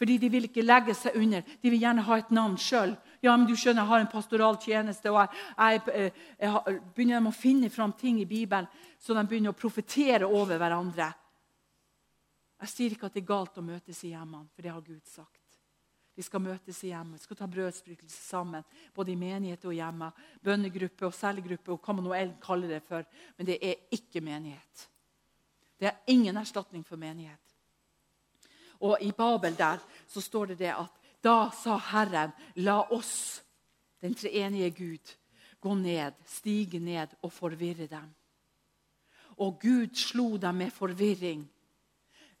[0.00, 1.44] Fordi de vil ikke legge seg under.
[1.62, 2.96] De vil gjerne ha et navn sjøl.
[3.20, 6.52] Ja, men du skjønner, jeg har en pastoral tjeneste, og jeg, jeg, jeg,
[6.96, 8.68] begynner begynner å finne fram ting i Bibelen,
[9.00, 11.10] så de begynner å profetere over hverandre.
[12.60, 15.04] Jeg sier ikke at det er galt å møtes i hjemmene, for det har Gud
[15.08, 15.40] sagt.
[16.20, 18.64] Vi skal møtes i hjemmet, vi skal ta brødsbrytelse sammen.
[18.92, 20.10] Både i menighet og hjemme.
[20.44, 23.06] Bønnegruppe og cellegruppe og hva man nå kaller det for.
[23.38, 24.82] Men det er ikke menighet.
[25.80, 27.54] Det er ingen erstatning for menighet.
[28.84, 33.42] Og I Babel der så står det det at da sa Herren, la oss,
[34.00, 35.16] den treenige Gud,
[35.60, 38.08] gå ned, stige ned og forvirre dem.
[39.40, 41.44] Og Gud slo dem med forvirring,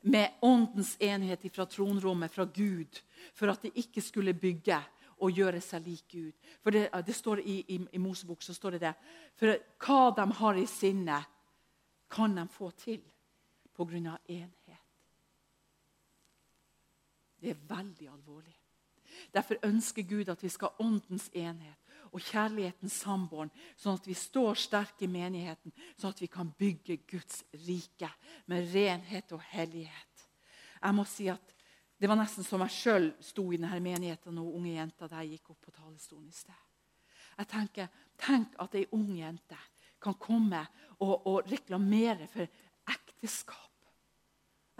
[0.02, 3.02] med åndens enhet fra tronrommet, fra Gud,
[3.34, 4.78] for at de ikke skulle bygge
[5.20, 6.32] og gjøre seg lik Gud.
[6.62, 8.94] For det, det står I, i, i Mosebok så står det det.
[9.36, 11.28] For hva de har i sinnet,
[12.10, 13.02] kan de få til
[13.76, 14.16] pga.
[14.28, 14.80] enhet.
[17.40, 18.59] Det er veldig alvorlig.
[19.34, 21.76] Derfor ønsker Gud at vi skal ha åndens enhet
[22.10, 26.96] og kjærlighetens sambånd, sånn at vi står sterke i menigheten, sånn at vi kan bygge
[27.10, 28.10] Guds rike
[28.50, 30.26] med renhet og hellighet.
[30.80, 31.56] Jeg må si at
[32.00, 35.34] Det var nesten som jeg sjøl sto i denne menigheten og unge jenta da jeg
[35.34, 36.62] gikk opp på talerstolen i sted.
[37.36, 39.58] Jeg tenker, Tenk at ei ung jente
[40.00, 40.62] kan komme
[40.98, 42.48] og, og reklamere for
[42.88, 43.68] ekteskap.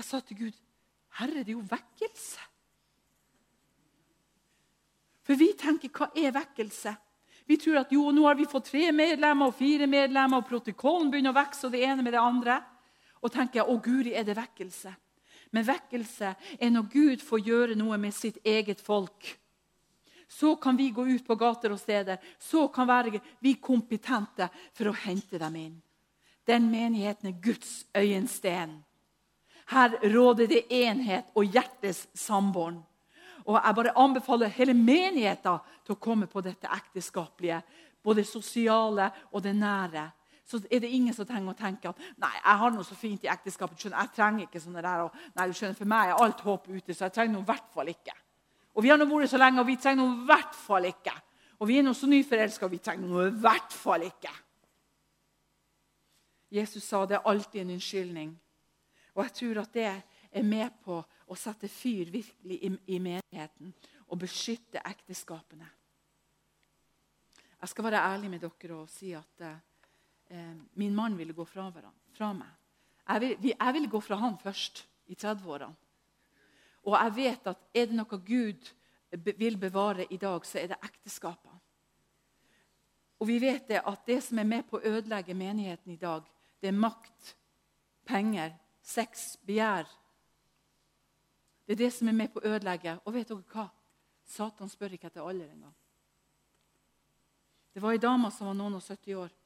[0.00, 0.56] Jeg sa til Gud,
[1.18, 2.49] Herre, det er jo vekkelse.
[5.30, 6.90] For vi tenker hva er vekkelse?
[7.46, 11.06] Vi tror at jo, nå har vi fått tre medlemmer og fire medlemmer, og protokollen
[11.12, 12.56] begynner å vokse, og det ene med det andre.
[13.22, 14.90] Og tenker jeg, å Guri, er det vekkelse?
[15.54, 19.30] Men vekkelse er når Gud får gjøre noe med sitt eget folk.
[20.26, 22.18] Så kan vi gå ut på gater og steder.
[22.42, 25.80] Så kan være vi kompetente for å hente dem inn.
[26.42, 28.80] Den menigheten er Guds øyensten.
[29.70, 32.82] Her råder det enhet og hjertes sambånd.
[33.50, 37.58] Og Jeg bare anbefaler hele menigheten til å komme på dette ekteskapelige.
[38.02, 40.04] Både det sosiale og det nære.
[40.46, 43.26] Så er det ingen som trenger å tenke at nei, jeg har noe så fint
[43.26, 43.78] i ekteskapet.
[43.78, 46.68] Skjønner, jeg trenger ikke sånne der, og, nei, du skjønner, For meg er alt håp
[46.70, 48.14] ute, så jeg trenger noe i hvert fall ikke.
[48.74, 51.14] Og Vi har nå vært så lenge, og vi trenger noe i hvert fall ikke.
[51.60, 54.32] Og vi er nå så nyforelska, og vi trenger noe i hvert fall ikke.
[56.50, 58.30] Jesus sa det er alltid en unnskyldning.
[59.14, 59.86] Og jeg tror at det
[60.30, 63.72] er med på å sette fyr virkelig i, i menigheten
[64.10, 65.68] og beskytte ekteskapene.
[67.60, 71.68] Jeg skal være ærlig med dere og si at eh, min mann ville gå fra,
[72.16, 72.56] fra meg.
[73.10, 75.74] Jeg, vil, ville gå fra han først, i 30-årene.
[76.86, 78.68] Og jeg vet at er det noe Gud
[79.10, 81.58] vil bevare i dag, så er det ekteskapene.
[83.20, 86.24] Og vi vet det at det som er med på å ødelegge menigheten i dag,
[86.60, 87.34] det er makt,
[88.08, 89.90] penger, sex, begjær.
[91.70, 92.96] Det er det som er med på å ødelegge.
[93.06, 93.68] Og vet dere hva?
[94.26, 95.74] Satan spør ikke etter alder engang.
[97.70, 99.36] Det var ei dame som var noen og 70 år.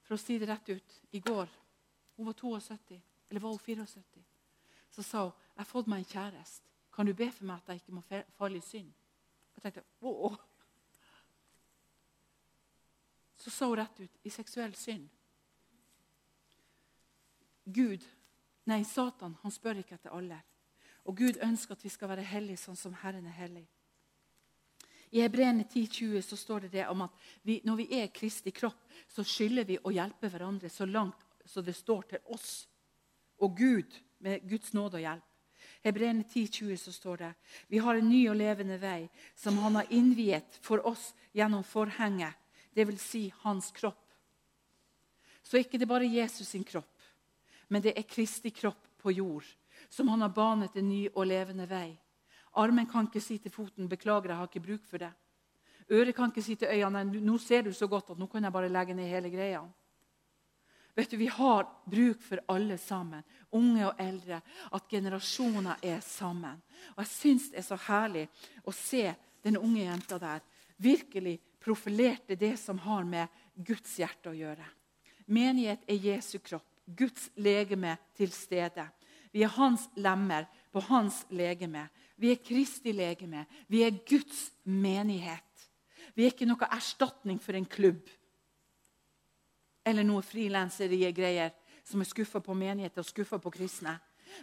[0.00, 1.52] For å si det rett ut i går
[2.16, 2.96] Hun var 72,
[3.28, 4.24] eller var hun 74?
[4.96, 6.64] Så sa hun jeg har fått meg en kjæreste.
[6.88, 8.88] Kan du be for meg at jeg ikke må falle i synd?
[9.58, 10.38] Jeg tenkte, Åh.
[13.36, 15.04] Så sa hun rett ut i seksuell synd.
[17.68, 18.08] Gud,
[18.64, 20.48] nei, Satan han spør ikke etter alder.
[21.10, 23.64] Og Gud ønsker at vi skal være hellige sånn som Herren er hellig.
[25.10, 28.84] I Hebreerne 10,20 så står det det om at vi, når vi er Kristi kropp,
[29.10, 32.52] så skylder vi å hjelpe hverandre så langt så det står til oss
[33.42, 35.26] og Gud med Guds nåde og hjelp.
[35.82, 37.30] Hebreerne 10,20 så står det
[37.72, 42.36] vi har en ny og levende vei som han har innviet for oss gjennom forhenget,
[42.76, 43.02] dvs.
[43.02, 44.04] Si hans kropp.
[45.42, 46.92] Så ikke det bare Jesus sin kropp,
[47.66, 49.48] men det er Kristi kropp på jord
[49.90, 51.98] som han har banet en ny og levende vei.
[52.58, 55.12] Armen kan ikke si til foten 'beklager, jeg har ikke bruk for det'.
[55.90, 58.52] Øret kan ikke si til øynene 'nå ser du så godt at nå kan jeg
[58.52, 59.68] bare legge ned hele greia'.
[60.96, 63.22] Vet du, Vi har bruk for alle sammen,
[63.52, 64.40] unge og eldre,
[64.74, 66.62] at generasjoner er sammen.
[66.96, 68.28] Og Jeg syns det er så herlig
[68.64, 70.40] å se den unge jenta der
[70.76, 74.64] virkelig profilerte det som har med Guds hjerte å gjøre.
[75.26, 78.88] Menighet er Jesu kropp, Guds legeme til stede.
[79.30, 81.86] Vi er hans lemmer på hans legeme.
[82.16, 83.46] Vi er Kristi legeme.
[83.68, 85.46] Vi er Guds menighet.
[86.14, 88.08] Vi er ikke noe erstatning for en klubb
[89.86, 91.54] eller noe frilanseri-greier
[91.86, 93.96] som er skuffa på menigheter og skuffa på kristne.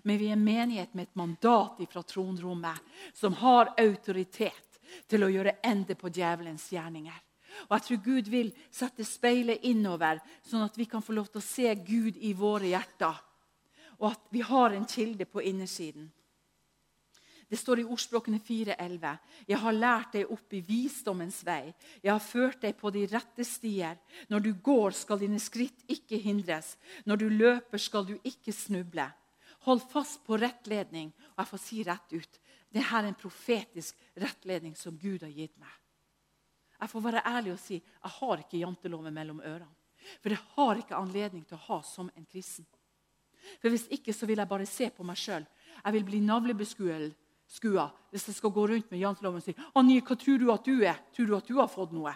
[0.03, 2.81] Men vi er menighet med et mandat fra tronrommet
[3.15, 7.19] som har autoritet til å gjøre ende på djevelens gjerninger.
[7.67, 11.41] Og jeg tror Gud vil sette speilet innover, sånn at vi kan få lov til
[11.41, 13.15] å se Gud i våre hjerter.
[13.99, 16.11] Og at vi har en kilde på innersiden.
[17.47, 21.73] Det står i Ordspråkene 4,11.: Jeg har lært deg opp i visdommens vei.
[22.03, 23.95] Jeg har ført deg på de rette stier.
[24.27, 26.75] Når du går, skal dine skritt ikke hindres.
[27.05, 29.07] Når du løper, skal du ikke snuble.
[29.63, 31.13] Hold fast på rettledning.
[31.35, 32.39] Og jeg får si rett ut
[32.73, 35.71] det her er en profetisk rettledning som Gud har gitt meg.
[36.77, 39.73] Jeg får være ærlig og si jeg har ikke janteloven mellom ørene.
[40.21, 42.67] For jeg har ikke anledning til å ha som en kristen.
[43.61, 45.45] For Hvis ikke så vil jeg bare se på meg sjøl.
[45.83, 46.99] Jeg vil bli navlebeskua
[48.11, 50.81] hvis jeg skal gå rundt med janteloven og si Anje, hva tror du at du
[50.83, 50.97] er?
[51.15, 52.11] Tror du at du har fått noe?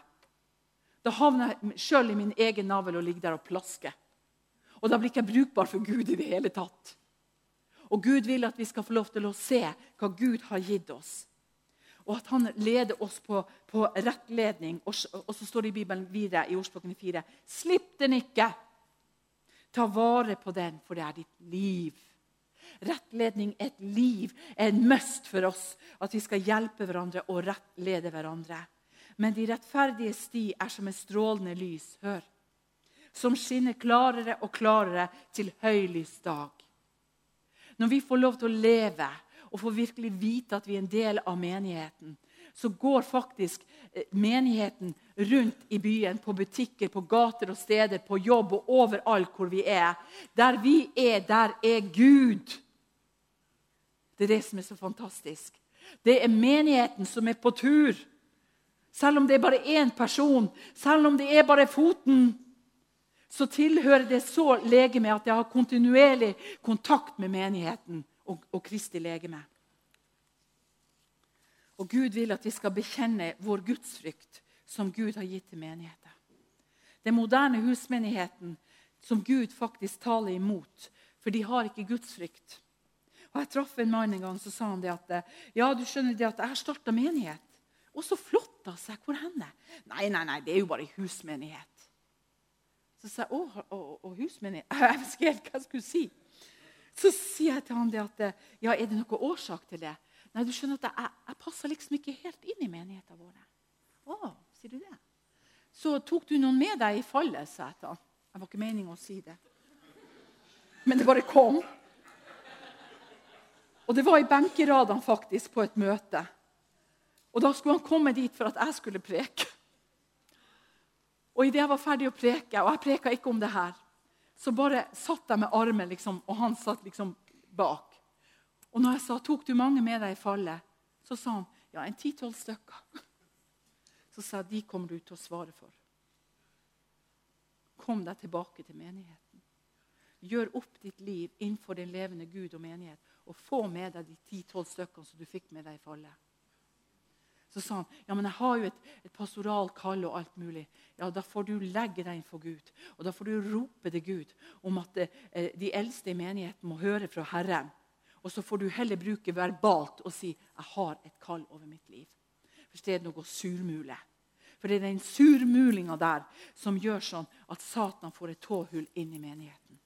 [1.01, 3.93] Da havner jeg sjøl i min egen navl og ligger der og plasker.
[4.81, 6.95] Og da blir ikke jeg brukbar for Gud i det hele tatt.
[7.91, 10.91] Og Gud vil at vi skal få lov til å se hva Gud har gitt
[10.93, 11.25] oss.
[12.07, 14.79] Og at han leder oss på, på rettledning.
[14.85, 18.49] Og, og, så står det i Bibelen videre i ordspråkene 4.: Slipp den ikke!
[19.71, 21.99] Ta vare på den, for det er ditt liv.
[22.81, 25.75] Rettledning er et liv, er en must for oss.
[26.01, 28.59] At vi skal hjelpe hverandre og rettlede hverandre.
[29.21, 31.93] Men de rettferdige sti er som et strålende lys.
[32.01, 32.23] Hør.
[33.13, 36.51] Som skinner klarere og klarere til høylys dag.
[37.77, 39.07] Når vi får lov til å leve
[39.51, 42.15] og får virkelig vite at vi er en del av menigheten,
[42.53, 43.61] så går faktisk
[43.93, 49.31] eh, menigheten rundt i byen, på butikker, på gater og steder, på jobb og overalt
[49.35, 49.93] hvor vi er.
[50.37, 52.57] Der vi er, der er Gud.
[54.17, 55.53] Det er det som er så fantastisk.
[56.05, 57.93] Det er menigheten som er på tur.
[58.91, 62.33] Selv om det er bare én person, selv om det er bare foten,
[63.31, 68.99] så tilhører det så legeme at jeg har kontinuerlig kontakt med menigheten og, og Kristi
[68.99, 69.39] legeme.
[71.81, 76.17] Og Gud vil at vi skal bekjenne vår gudsfrykt som Gud har gitt til menigheten.
[77.01, 78.53] Den moderne husmenigheten
[79.01, 82.59] som Gud faktisk taler imot, for de har ikke gudsfrykt.
[83.31, 85.25] Og Jeg traff en mann en gang så sa han det at
[85.55, 87.41] ja, du skjønner det at jeg har starta menighet.
[87.95, 89.01] Og så flott, da, sa jeg.
[89.03, 89.49] Hvor henne?
[89.89, 91.87] Nei, nei, nei, det er jo bare husmenighet.
[93.01, 96.03] Så sa jeg å, å, å husmenighet Jeg ikke helt hva jeg skulle si.
[96.93, 98.23] Så sier jeg til han det at
[98.61, 99.95] ja, er det noen årsak til det?
[100.31, 103.33] Nei, du skjønner at jeg, jeg passer liksom ikke helt inn i menigheten vår.
[104.11, 104.97] Å, sier du det?
[105.75, 107.95] Så tok du noen med deg i fallet, sa jeg til
[108.31, 109.35] Jeg var ikke meningen å si det.
[110.87, 111.59] Men det bare kom.
[113.85, 116.23] Og det var i benkeradene faktisk på et møte.
[117.31, 119.47] Og Da skulle han komme dit for at jeg skulle preke.
[121.35, 123.75] Og Idet jeg var ferdig å preke, og jeg preka ikke om det her,
[124.35, 127.13] så bare satt jeg med armen, liksom, og han satt liksom
[127.55, 127.90] bak.
[128.71, 130.61] Og når jeg sa 'Tok du mange med deg i fallet?'
[131.03, 132.83] så sa han 'Ja, en ti-tolv stykker'.
[134.11, 135.77] Så sa jeg 'De kommer du til å svare for'.
[137.77, 139.41] Kom deg tilbake til menigheten.
[140.21, 144.17] Gjør opp ditt liv innenfor den levende Gud og menighet, og få med deg de
[144.29, 146.13] ti-tolv stykkene som du fikk med deg i fallet.
[147.51, 150.67] Så sa han ja, men jeg har jo et, et pastoral kall og alt mulig.
[150.99, 152.71] Ja, Da får du legge deg inn for Gud.
[152.97, 156.79] Og da får du rope til Gud om at eh, de eldste i menigheten må
[156.79, 157.71] høre fra Herren.
[158.23, 161.89] Og så får du heller bruke verbalt og si 'Jeg har et kall over mitt
[161.89, 162.07] liv'.
[162.69, 163.97] For stedet er noe surmule.
[164.59, 166.23] For det er den surmulinga der
[166.55, 169.79] som gjør sånn at Satan får et tåhull inn i menigheten.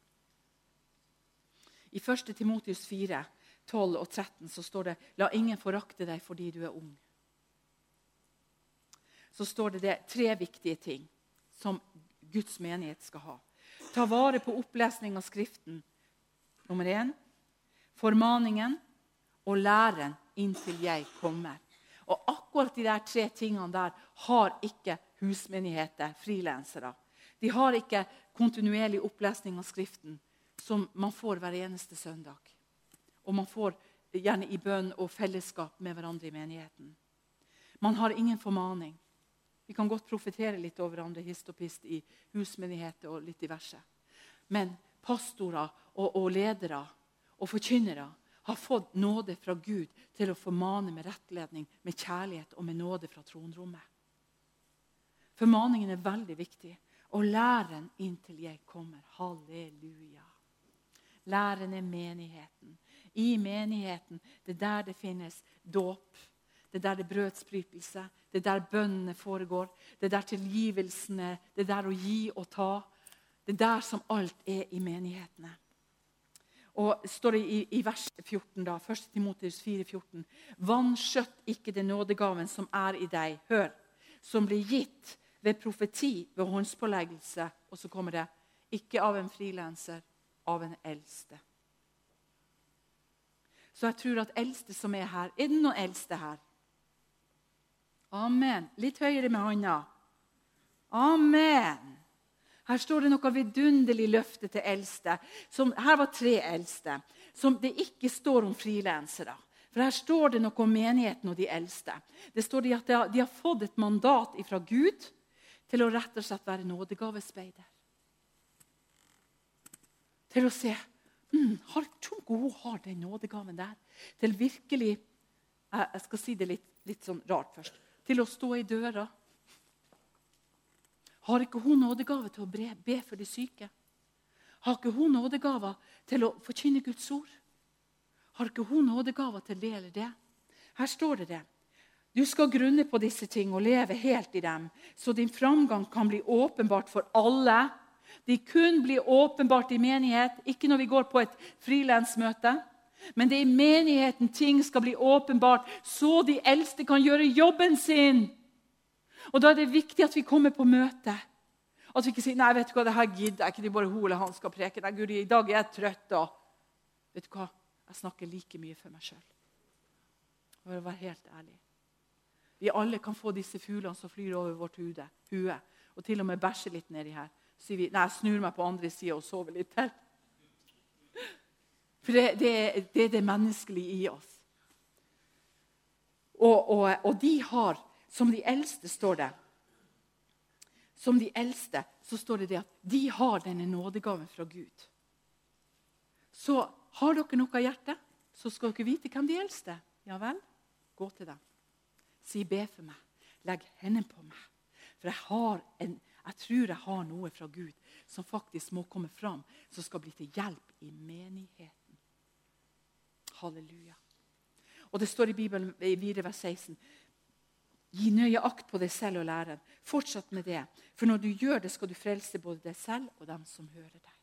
[1.92, 2.36] I 1.
[2.36, 3.26] Timotius 4,
[3.68, 6.98] 12 og 13 så står det 'La ingen forakte deg fordi du er ung'
[9.36, 11.08] så står det, det tre viktige ting
[11.52, 11.80] som
[12.22, 13.40] Guds menighet skal ha.
[13.94, 15.82] Ta vare på opplesning av Skriften.
[16.70, 17.12] Nummer én
[17.96, 18.78] formaningen
[19.46, 21.58] og læren inntil jeg kommer.
[22.06, 23.92] Og Akkurat de der tre tingene der
[24.28, 26.94] har ikke husmenigheter, frilansere.
[27.40, 30.20] De har ikke kontinuerlig opplesning av Skriften,
[30.62, 32.40] som man får hver eneste søndag.
[33.26, 33.76] Og man får
[34.14, 36.96] gjerne i bønn og fellesskap med hverandre i menigheten.
[37.80, 38.96] Man har ingen formaning.
[39.66, 42.00] Vi kan godt profetere litt over hverandre hist og pist i
[42.34, 43.80] husmenigheter og litt diverse.
[44.48, 44.72] Men
[45.02, 46.82] pastorer og, og ledere
[47.40, 48.06] og forkynnere
[48.46, 53.10] har fått nåde fra Gud til å formane med rettledning, med kjærlighet og med nåde
[53.10, 53.82] fra tronrommet.
[55.36, 56.76] Formaningen er veldig viktig.
[57.16, 59.02] Og læren inntil jeg kommer.
[59.18, 60.24] Halleluja.
[61.26, 62.78] Læren er menigheten.
[63.14, 66.18] I menigheten, det er der det finnes dåp.
[66.72, 69.70] Det er der det er brødsbrytelse, det er der bønnene foregår,
[70.00, 72.82] det er der tilgivelsene, det er der å gi og ta.
[73.46, 75.54] Det er der som alt er i menighetene.
[76.76, 79.08] Og står det i, i vers 14, da, 1.
[79.14, 80.26] Timotius 4, 14,
[80.68, 83.70] Vanskjøtt ikke den nådegaven som er i deg, hør,
[84.22, 85.16] som blir gitt
[85.46, 87.48] ved profeti, ved håndspåleggelse.
[87.72, 88.26] Og så kommer det
[88.76, 90.02] ikke av en frilanser,
[90.52, 91.40] av en eldste.
[93.76, 96.38] Så jeg tror at eldste som er her Er det noen eldste her?
[98.16, 98.70] Amen.
[98.80, 99.80] Litt høyere med hånda.
[100.96, 101.95] Amen.
[102.66, 105.18] Her står det noe vidunderlig løfte til eldste.
[105.54, 106.98] Som, her var tre eldste.
[107.36, 109.36] Som det ikke står om frilansere.
[109.76, 111.94] For Her står det noe om menigheten og de eldste.
[112.34, 115.10] Det står de at de har fått et mandat fra Gud
[115.70, 117.66] til å rett og slett være nådegavespeider.
[120.32, 123.76] Til å se mm, har Trond god har den nådegaven der.
[124.20, 124.96] Til virkelig
[125.76, 129.06] Jeg skal si det litt, litt sånn rart først til å stå i døra?
[131.26, 133.70] Har ikke hun nådegave til å be for de syke?
[134.66, 135.74] Har ikke hun nådegave
[136.06, 137.30] til å forkynne Guds ord?
[138.38, 140.12] Har ikke hun nådegave til det eller det?
[140.76, 141.42] Her står det det.
[142.16, 146.08] Du skal grunne på disse ting og leve helt i dem, så din framgang kan
[146.08, 147.70] bli åpenbart for alle.
[148.26, 152.56] De kun blir åpenbart i menighet, ikke når vi går på et frilansmøte.
[153.16, 157.76] Men det er i menigheten ting skal bli åpenbart, så de eldste kan gjøre jobben
[157.78, 158.30] sin.
[159.34, 161.16] Og Da er det viktig at vi kommer på møte.
[161.96, 163.62] At vi ikke sier nei, vet du hva, det her gidder jeg ikke.
[163.62, 164.82] Det er bare hun eller han skal preke.
[164.84, 166.10] Nei, Gud, I dag er jeg trøtt.
[166.10, 166.26] da.
[167.16, 167.48] Vet du hva?
[167.88, 169.24] Jeg snakker like mye for meg sjøl.
[170.64, 171.56] For å være helt ærlig.
[172.60, 175.58] Vi alle kan få disse fuglene som flyr over vårt hue,
[175.96, 177.30] og til og med bæsje litt nedi her.
[177.58, 179.92] Så sier vi nei, jeg snur meg på andre sida og sover litt til.
[182.06, 182.54] For det, det,
[182.94, 184.32] det er det menneskelige i oss.
[186.36, 187.80] Og, og, og, de har,
[188.16, 189.32] som de eldste, står det
[190.96, 194.86] Som de eldste så står det det at de har denne nådegaven fra Gud.
[196.32, 196.62] Så
[197.00, 198.00] har dere noe av hjertet,
[198.32, 200.40] så skal dere vite hvem de eldste Ja vel,
[200.96, 201.40] gå til dem.
[202.24, 203.04] Si 'be for meg'.
[203.44, 204.44] Legg hendene på meg.
[205.00, 207.74] For jeg, en, jeg tror jeg har noe fra Gud
[208.08, 211.98] som faktisk må komme fram, som skal bli til hjelp i menigheten.
[213.42, 213.94] Halleluja.
[214.92, 216.78] Og Det står i Bibelen videre vers 16.
[217.96, 219.62] Gi nøye akt på deg selv og læreren.
[219.86, 220.66] Fortsett med det.
[220.98, 224.00] For når du gjør det, skal du frelse både deg selv og dem som hører
[224.02, 224.16] deg.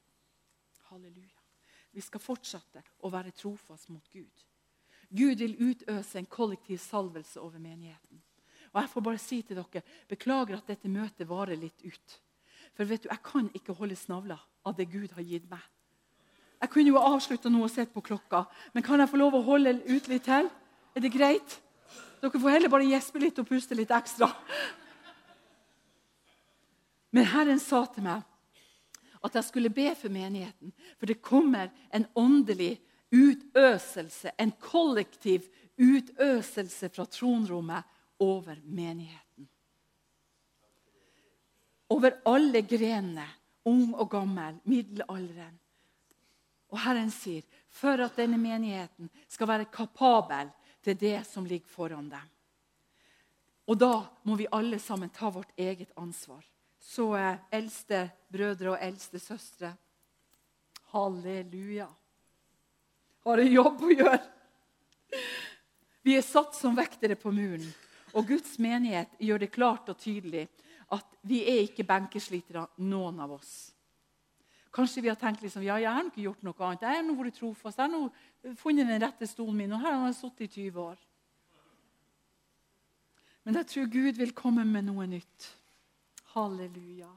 [0.90, 1.38] Halleluja.
[1.92, 4.44] Vi skal fortsette å være trofast mot Gud.
[5.12, 8.20] Gud vil utøse en kollektiv salvelse over menigheten.
[8.72, 12.20] Og Jeg får bare si til dere, Beklager at dette møtet varer litt ut.
[12.72, 15.60] For vet du, jeg kan ikke holde snavla av det Gud har gitt meg.
[16.62, 19.44] Jeg kunne jo avslutta nå og sett på klokka, men kan jeg få lov å
[19.44, 20.48] holde ut litt til?
[20.94, 21.58] Er det greit?
[22.22, 24.28] Dere får heller bare gjespe litt og puste litt ekstra.
[27.12, 28.22] Men Herren sa til meg
[29.22, 30.72] at jeg skulle be for menigheten.
[30.98, 32.76] For det kommer en åndelig
[33.12, 37.84] utøselse, en kollektiv utøselse fra tronrommet
[38.22, 39.48] over menigheten.
[41.92, 43.26] Over alle grenene,
[43.68, 45.58] ung og gammel, middelalderen.
[46.72, 50.48] Og Herren sier for at denne menigheten skal være kapabel
[50.82, 52.30] til det som ligger foran dem.
[53.70, 53.92] Og da
[54.26, 56.42] må vi alle sammen ta vårt eget ansvar.
[56.82, 59.70] Så er eldste brødre og eldste søstre
[60.92, 61.86] Halleluja.
[63.24, 64.18] Har en jobb å gjøre.
[66.02, 67.64] Vi er satt som vektere på muren,
[68.12, 70.48] og Guds menighet gjør det klart og tydelig
[70.92, 73.70] at vi er ikke benkeslitere, noen av oss.
[74.72, 76.84] Kanskje vi har tenkt liksom, ja, jeg har ikke gjort noe annet.
[76.86, 77.76] Jeg har nå vært trofast.
[77.76, 80.80] Jeg har nå funnet den rette stolen min, og her har jeg sittet i 20
[80.80, 81.02] år.
[83.44, 85.48] Men jeg tror Gud vil komme med noe nytt.
[86.32, 87.10] Halleluja.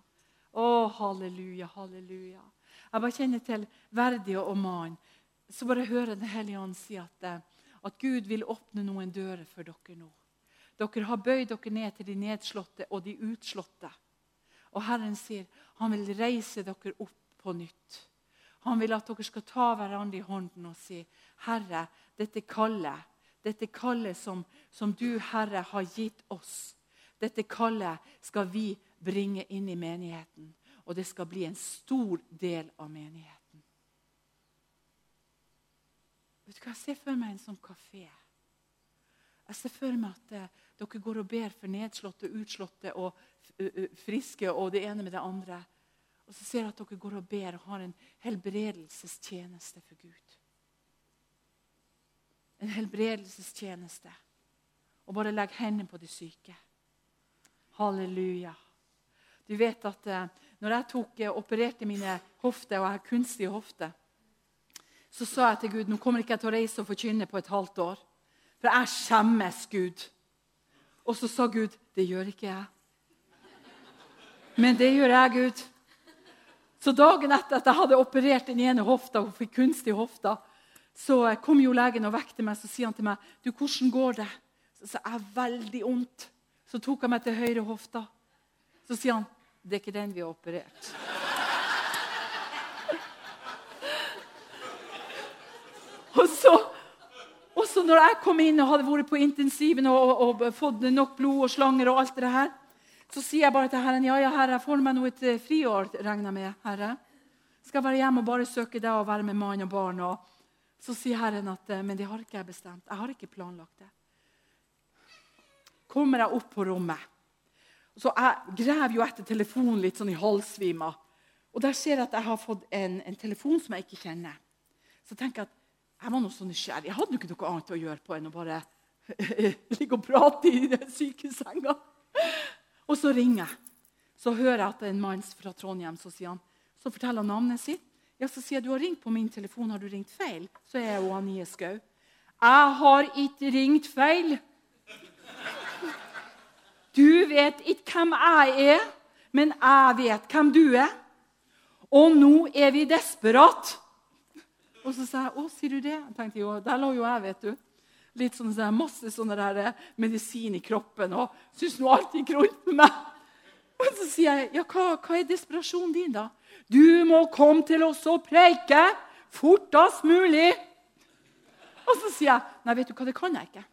[0.55, 2.43] Å, halleluja, halleluja.
[2.91, 4.99] Jeg bare kjenner til verdig og mann.
[5.51, 7.39] Så bare hører Den hellige ånd si at, eh,
[7.83, 10.09] at Gud vil åpne noen dører for dere nå.
[10.75, 13.91] Dere har bøyd dere ned til de nedslåtte og de utslåtte.
[14.73, 15.45] Og Herren sier
[15.79, 18.01] han vil reise dere opp på nytt.
[18.65, 21.03] Han vil at dere skal ta hverandre i hånden og si,
[21.45, 21.85] 'Herre,
[22.17, 23.05] dette kallet,
[23.45, 24.41] dette kallet som,
[24.71, 26.75] som du, Herre, har gitt oss,
[27.21, 30.53] dette kallet skal vi bringe inn i menigheten.'
[30.85, 33.63] Og det skal bli en stor del av menigheten.
[36.45, 38.05] Vet du hva, Jeg ser for meg en sånn kafé.
[39.47, 43.17] Jeg ser for meg at uh, dere går og ber for nedslåtte, utslåtte og
[43.61, 45.63] uh, friske og det ene med det andre.
[46.25, 47.95] Og så ser jeg at dere går og ber og har en
[48.25, 50.37] helbredelsestjeneste for Gud.
[52.65, 54.13] En helbredelsestjeneste.
[55.05, 56.55] Og bare legg hendene på de syke.
[57.77, 58.53] Halleluja.
[59.45, 60.25] Du vet at eh,
[60.63, 63.91] når jeg tok, eh, opererte mine hofter, og jeg har kunstige hofter,
[65.11, 67.37] så sa jeg til Gud nå kommer ikke jeg til å reise og forkynne på
[67.37, 67.99] et halvt år.
[68.59, 70.07] For jeg skjemmes, Gud.
[71.05, 72.65] Og så sa Gud det gjør ikke jeg.
[74.57, 75.63] Men det gjør jeg, Gud.
[76.85, 80.35] Så dagen etter at jeg hadde operert den ene hofta, og fikk kunstig hofta,
[80.93, 84.13] så kom jo legen og vekte meg så sier han til meg du, 'Hvordan går
[84.21, 84.37] det?'
[84.77, 86.29] Så sa jeg 'Veldig vondt'.
[86.69, 88.07] Så tok han meg til høyre hofta.
[88.87, 89.25] Så sier han
[89.65, 90.93] 'Det er ikke den vi har operert'.
[96.21, 96.53] og så,
[97.55, 100.81] og så når jeg kom inn og hadde vært på intensiven og, og, og fått
[100.93, 102.49] nok blod og slanger og alt det her,
[103.13, 105.41] så sier jeg bare til Herren ja, ja, herre, jeg får meg nå et eh,
[105.41, 106.53] friår, regner med.
[106.65, 106.95] herre.
[107.65, 110.01] Skal være hjemme og bare søke deg og være med mann og barn.
[110.05, 112.83] Og så sier Herren at eh, men det har ikke jeg bestemt.
[112.89, 113.91] Jeg har ikke planlagt det.
[115.87, 117.11] Kommer jeg opp på rommet,
[117.95, 120.89] så jeg graver jo etter telefonen litt sånn i halvsvima.
[121.55, 124.35] Og der ser jeg at jeg har fått en, en telefon som jeg ikke kjenner.
[125.07, 126.89] Så tenker jeg at jeg var noe så nysgjerrig.
[126.89, 128.59] Jeg hadde jo ikke noe annet å gjøre på enn å bare
[129.77, 131.77] ligge og prate i den sykesenga.
[132.87, 133.57] Og så ringer jeg.
[134.17, 136.41] Så hører jeg at det er en mann fra Trondheim så, sier han,
[136.81, 137.83] så forteller navnet sitt.
[138.15, 139.71] Ja, Så sier jeg du har ringt på min telefon.
[139.73, 140.47] Har du ringt feil?
[140.71, 141.75] Så er jo Anie Skau.
[142.41, 144.37] Jeg har ikke ringt feil.
[146.95, 148.85] Du vet ikke hvem jeg er,
[149.35, 150.93] men jeg vet hvem du er.
[151.91, 153.75] Og nå er vi desperate.
[154.85, 155.97] Og så sa jeg å, sier du det?
[155.97, 157.64] Jeg tenkte jo, Der lå jo jeg, vet du
[158.19, 162.69] litt sånn, masse sånne der eh, medisin i kroppen og syns nå alt gikk rundt
[162.69, 163.01] med meg.
[163.75, 166.29] Og så sier jeg, ja, hva, hva er desperasjonen din, da?
[166.71, 168.85] Du må komme til oss og preike
[169.35, 170.53] fortest mulig.
[171.85, 173.65] Og så sier jeg, nei, vet du hva, det kan jeg ikke.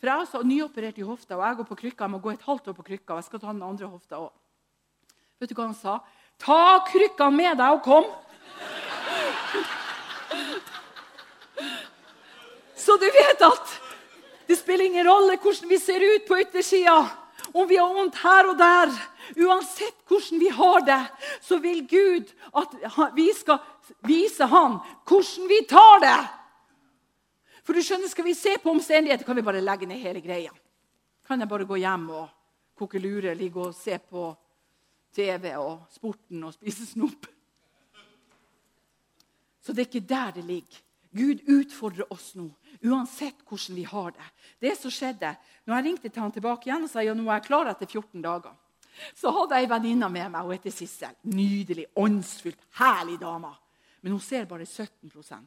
[0.00, 2.06] For jeg er altså nyoperert i hofta, og jeg går på krykka.
[2.06, 3.12] Jeg må gå et halvt år på krykka.
[3.12, 4.38] og jeg skal ta den andre hofta også.
[5.40, 5.98] Vet du hva han sa?
[6.40, 8.08] Ta krykka med deg og kom!
[12.80, 13.72] Så du vet at
[14.48, 16.96] det spiller ingen rolle hvordan vi ser ut på yttersida,
[17.52, 18.92] om vi har vondt her og der.
[19.36, 21.00] Uansett hvordan vi har det,
[21.44, 22.74] så vil Gud at
[23.14, 23.60] vi skal
[24.08, 26.18] vise ham hvordan vi tar det.
[27.62, 30.50] For du skjønner, Skal vi se på omstendigheter, kan vi bare legge ned hele greia.
[31.26, 32.28] Kan jeg bare gå hjem og
[32.74, 34.32] koke lure, ligge og se på
[35.14, 37.26] TV og sporten og spise snop?
[39.62, 40.80] Så det er ikke der det ligger.
[41.10, 42.46] Gud utfordrer oss nå
[42.86, 44.26] Uansett hvordan vi har det.
[44.62, 45.34] Det som skjedde,
[45.66, 47.88] når jeg ringte til han tilbake igjen og sa ja, nå er jeg klar etter
[47.90, 48.54] 14 dager,
[49.16, 50.46] så hadde jeg ei venninne med meg.
[50.46, 51.12] Hun heter Sissel.
[51.28, 53.52] Nydelig, åndsfylt, herlig dame.
[54.00, 55.44] men hun ser bare 17%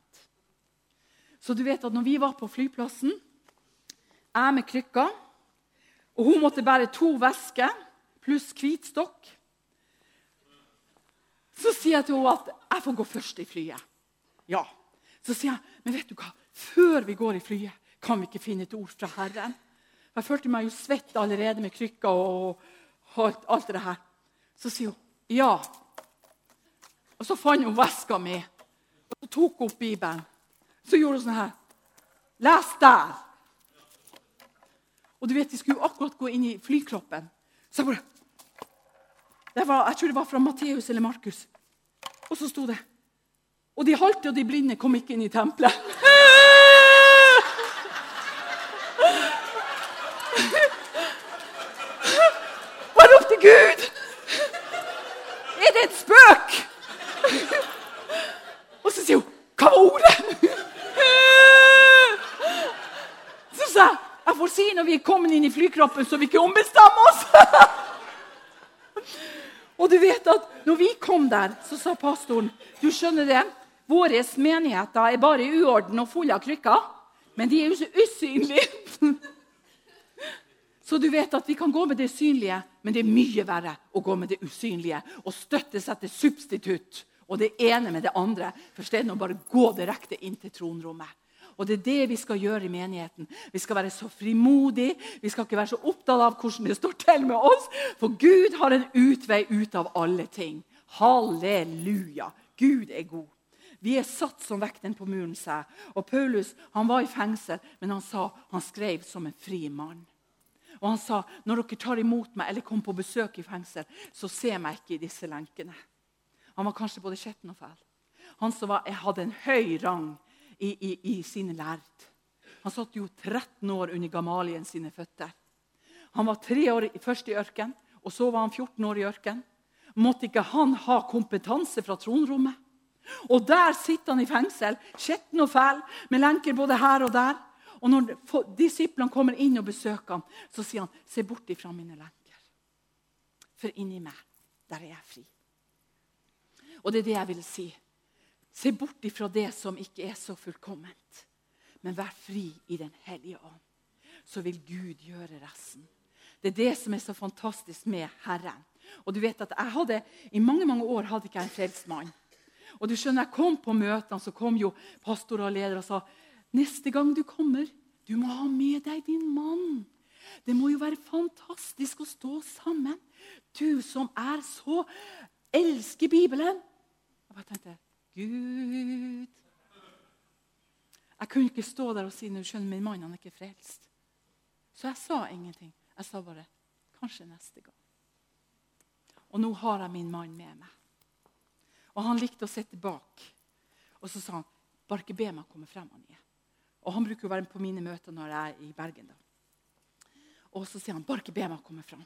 [1.40, 3.12] Så du vet at når vi var på flyplassen,
[4.34, 5.08] jeg med krykka,
[6.14, 7.74] og hun måtte bære to vesker
[8.22, 9.32] pluss hvitstokk,
[11.58, 13.90] så sier jeg til henne at jeg får gå først i flyet.
[14.50, 14.64] Ja.
[15.24, 18.44] Så sier jeg, men vet du hva, før vi går i flyet, kan vi ikke
[18.44, 19.54] finne et ord fra Herren?
[20.14, 22.60] Jeg følte meg jo svett allerede med krykka og
[23.24, 23.98] alt, alt det her.
[24.60, 25.00] Så sier hun
[25.32, 25.56] ja.
[27.18, 30.20] Og så fant hun veska mi, og så tok hun opp Bibelen.
[30.84, 31.54] Så gjorde hun sånn her.
[32.44, 33.14] Les der!
[35.24, 37.30] Og du vet, De skulle jo akkurat gå inn i flykroppen.
[37.72, 41.48] Så jeg bare var, Jeg tror det var fra Matteus eller Markus.
[42.30, 42.78] Og så sto det
[43.78, 45.74] Og de halte og de blinde kom ikke inn i tempelet.
[52.94, 53.82] Hva ropte Gud!
[55.64, 56.56] Er det et spøk?
[58.84, 60.16] Og så sier hun Hva var ordet?
[63.58, 66.30] Så sa jeg jeg får si når vi er kommet inn i flykroppen, så vi
[66.30, 67.26] ikke ombestemmer oss.
[69.78, 72.48] Og du vet at når vi kom der, så sa pastoren
[72.80, 73.44] du skjønner det,
[73.90, 76.90] Våre menigheter er bare i uorden og fulle av krykker.
[77.36, 78.68] Men de er jo så usynlige.
[80.84, 83.72] Så du vet at vi kan gå med det synlige, men det er mye verre
[83.96, 87.00] å gå med det usynlige og støtte seg til substitutt
[87.32, 88.52] og det ene med det andre.
[88.76, 91.08] For stedet å bare gå direkte inn til tronrommet.
[91.58, 93.28] Og Det er det vi skal gjøre i menigheten.
[93.54, 94.96] Vi skal være så frimodige.
[95.22, 97.70] Vi skal ikke være så opptatt av hvordan det står til med oss.
[98.02, 100.64] For Gud har en utvei ut av alle ting.
[101.00, 102.32] Halleluja.
[102.58, 103.33] Gud er god.
[103.84, 105.64] Vi er satt som vekten på muren, sa
[105.96, 110.06] Og Paulus han var i fengsel, men han sa han skrev som en fri mann.
[110.80, 114.30] Og han sa når dere tar imot meg eller kommer på besøk i fengsel, så
[114.32, 115.76] se meg ikke i disse lenkene.
[116.56, 117.76] Han var kanskje både skjetten og fæl.
[118.40, 120.10] Han som var, hadde en høy rang
[120.58, 122.08] i, i, i sine lærd.
[122.64, 125.32] Han satt jo 13 år under Gamalien sine føtter.
[126.16, 127.74] Han var tre år først i ørken,
[128.04, 129.44] og så var han 14 år i ørken.
[130.00, 132.56] Måtte ikke han ha kompetanse fra tronrommet?
[133.30, 137.40] Og der sitter han i fengsel, skitten og fæl, med lenker både her og der.
[137.84, 138.14] Og når
[138.58, 142.42] disiplene kommer inn og besøker ham, så sier han, 'Se bort ifra mine lenker.'
[143.56, 144.16] For inni meg,
[144.70, 145.26] der er jeg fri.
[146.84, 147.78] Og det er det jeg vil si.
[148.54, 151.26] Se bort ifra det som ikke er så fullkomment,
[151.82, 153.62] men vær fri i Den hellige ånd.
[154.26, 155.88] Så vil Gud gjøre resten.
[156.42, 158.64] Det er det som er så fantastisk med Herren.
[159.06, 160.02] Og du vet at jeg hadde,
[160.32, 162.12] I mange mange år hadde ikke jeg en frelst mann.
[162.80, 166.02] Og du skjønner, Jeg kom på møtene, så kom jo pastorer og ledere og sa
[166.54, 167.68] neste gang du kommer,
[168.08, 169.86] du må ha med deg din mann.
[170.46, 172.98] Det må jo være fantastisk å stå sammen.
[173.56, 174.84] Du som er så
[175.54, 176.60] elsker Bibelen.
[177.28, 177.78] Jeg bare tenkte
[178.14, 179.28] Gud
[181.20, 183.38] Jeg kunne ikke stå der og si når du skjønner, min mann han er ikke
[183.38, 183.88] frelst.
[184.76, 185.72] Så jeg sa ingenting.
[185.98, 186.46] Jeg sa bare
[187.00, 187.78] kanskje neste gang.
[189.32, 190.74] Og nå har jeg min mann med meg.
[191.94, 193.24] Og han likte å sitte bak.
[194.02, 194.48] Og så sa han
[194.90, 195.90] bare ikke be meg komme frem.
[195.94, 196.06] Han,
[196.84, 199.12] og han bruker å være på mine møter når jeg er i Bergen.
[199.12, 199.20] da.
[200.54, 202.04] Og så sier han bare ikke be meg komme frem.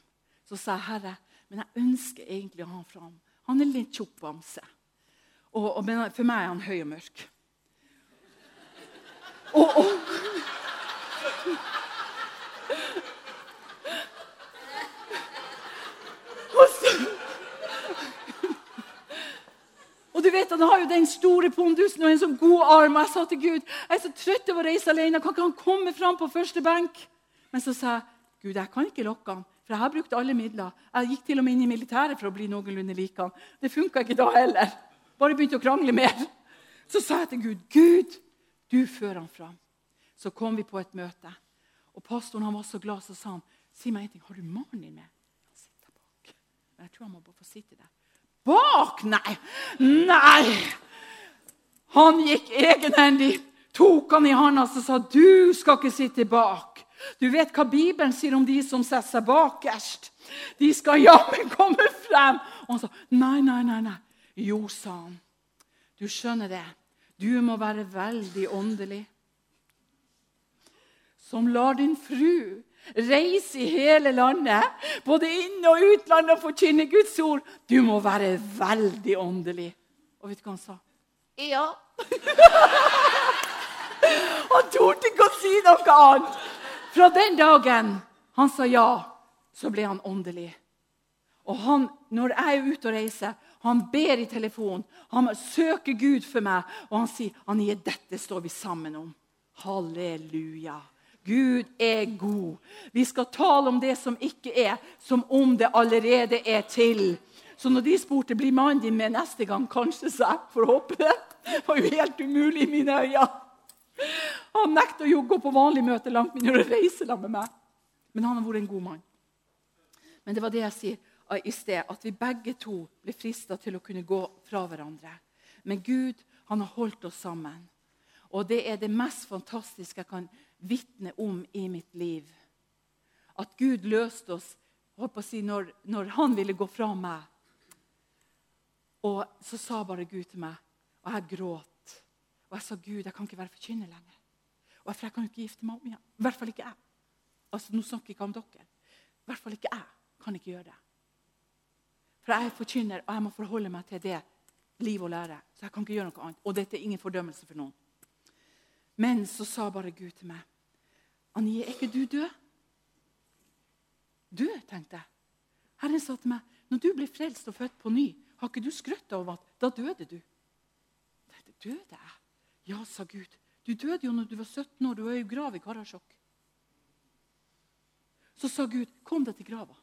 [0.48, 1.16] Så sa jeg, Herre,
[1.48, 3.16] men jeg ønsker egentlig å ha han fram.
[3.48, 4.62] Han er litt tjukk bamse.
[5.56, 7.28] Og, og, men for meg er han høy og mørk.
[9.56, 9.94] Og, og.
[20.18, 22.96] Og du vet, Han har jo den store pondusen og en sånn god arm.
[22.96, 25.20] Og jeg sa til Gud jeg er så trøtt av å reise alene.
[25.22, 26.98] Kan ikke han komme fram på første benk?
[27.54, 28.06] Men så sa jeg
[28.42, 30.74] Gud, jeg kan ikke lokke han, for jeg har brukt alle midler.
[30.94, 33.32] Jeg gikk til og med inn i militæret for å bli noenlunde lik han.
[33.58, 34.70] Det funka ikke da heller.
[35.18, 36.14] Bare begynte å krangle mer.
[36.88, 38.18] Så sa jeg til Gud, 'Gud,
[38.70, 39.58] du fører han fram.'
[40.16, 41.34] Så kom vi på et møte.
[41.94, 43.42] Og Pastoren han var så glad, så sa han,
[43.74, 46.34] 'Si meg en ting, har du mannen din med?' Han sitter bak.
[46.76, 47.97] Men jeg tror han må bare få sitte der.
[48.46, 49.02] Bak?
[49.04, 49.36] Nei!
[49.78, 50.56] Nei!
[51.96, 53.38] Han gikk egenhendig,
[53.72, 56.84] tok han i hånda og sa, 'Du skal ikke sitte bak.'
[57.20, 60.10] Du vet hva Bibelen sier om de som setter seg bakerst.
[60.58, 62.40] De skal jammen komme frem.
[62.66, 63.98] Og han sa, 'Nei, nei, nei.' nei.
[64.36, 65.20] Jo, sa han.
[65.98, 66.64] Du skjønner det.
[67.18, 69.08] Du må være veldig åndelig.
[71.18, 72.62] Som lar din fru
[72.96, 74.64] reise i hele landet,
[75.04, 77.42] både inn- og utland, og forkynne Guds ord.
[77.68, 79.72] Du må være veldig åndelig.
[80.22, 80.78] Og vet du hva han sa?
[81.38, 81.66] Ja.
[84.54, 86.40] han torde ikke å si noe annet.
[86.94, 87.98] Fra den dagen
[88.38, 88.88] han sa ja,
[89.54, 90.50] så ble han åndelig.
[91.48, 94.84] Og han, når jeg er ute og reiser, Han ber i telefonen.
[95.10, 99.08] Han søker Gud for meg, og han sier Anie, dette står vi sammen om.
[99.64, 100.76] Halleluja.
[101.28, 102.56] Gud er god.
[102.92, 107.18] Vi skal tale om det som ikke er, som om det allerede er til.
[107.58, 110.96] Så når de spurte blir mannen din med neste gang, kanskje så jeg får håpe
[111.00, 111.16] det.
[111.48, 113.28] Det var jo helt umulig i mine øyne.
[114.54, 117.54] Han nekter jo å gå på vanlig møte langt mindre å reise sammen med meg.
[118.14, 119.02] Men han har vært en god mann.
[120.24, 123.76] Men det var det jeg sier i sted, at vi begge to ble frista til
[123.76, 125.12] å kunne gå fra hverandre.
[125.64, 127.66] Men Gud han har holdt oss sammen.
[128.30, 130.28] Og det er det mest fantastiske jeg kan
[130.58, 132.28] vitne om i mitt liv.
[133.38, 134.56] At Gud løste oss
[135.22, 137.22] si, når, når, han ville gå fra meg.
[139.06, 140.56] Og så sa bare Gud til meg,
[141.06, 141.94] og jeg gråt.
[142.48, 144.18] Og jeg sa, 'Gud, jeg kan ikke være forkynner lenger.'
[144.84, 146.00] Og jeg kan ikke gifte meg om igjen.
[146.18, 146.76] I hvert fall ikke jeg.
[147.52, 148.64] Altså, Nå snakker jeg ikke om dere.
[148.64, 149.84] I hvert fall ikke jeg
[150.24, 150.78] kan ikke gjøre det.
[152.24, 154.22] For jeg er forkynner, og jeg må forholde meg til det
[154.78, 155.36] liv og lære.
[155.54, 156.40] Så jeg kan ikke gjøre noe annet.
[156.44, 157.74] Og dette er ingen fordømmelse for noen.
[158.98, 160.42] Men så sa bare Gud til meg,
[161.34, 162.34] 'Anie, er ikke du død?'
[164.34, 165.06] Død, tenkte jeg.
[165.80, 168.70] Herren sa til meg, 'Når du blir frelst og født på ny, har ikke du
[168.70, 170.22] skrøtt over at da døde du?'
[171.28, 172.18] Jeg tenkte, 'Døde jeg?'
[172.68, 173.38] Ja, sa Gud.
[173.64, 174.94] Du døde jo når du var 17 år.
[174.94, 176.14] Du var i grav i Karasjok.
[178.34, 179.76] Så sa Gud, 'Kom deg til grava'.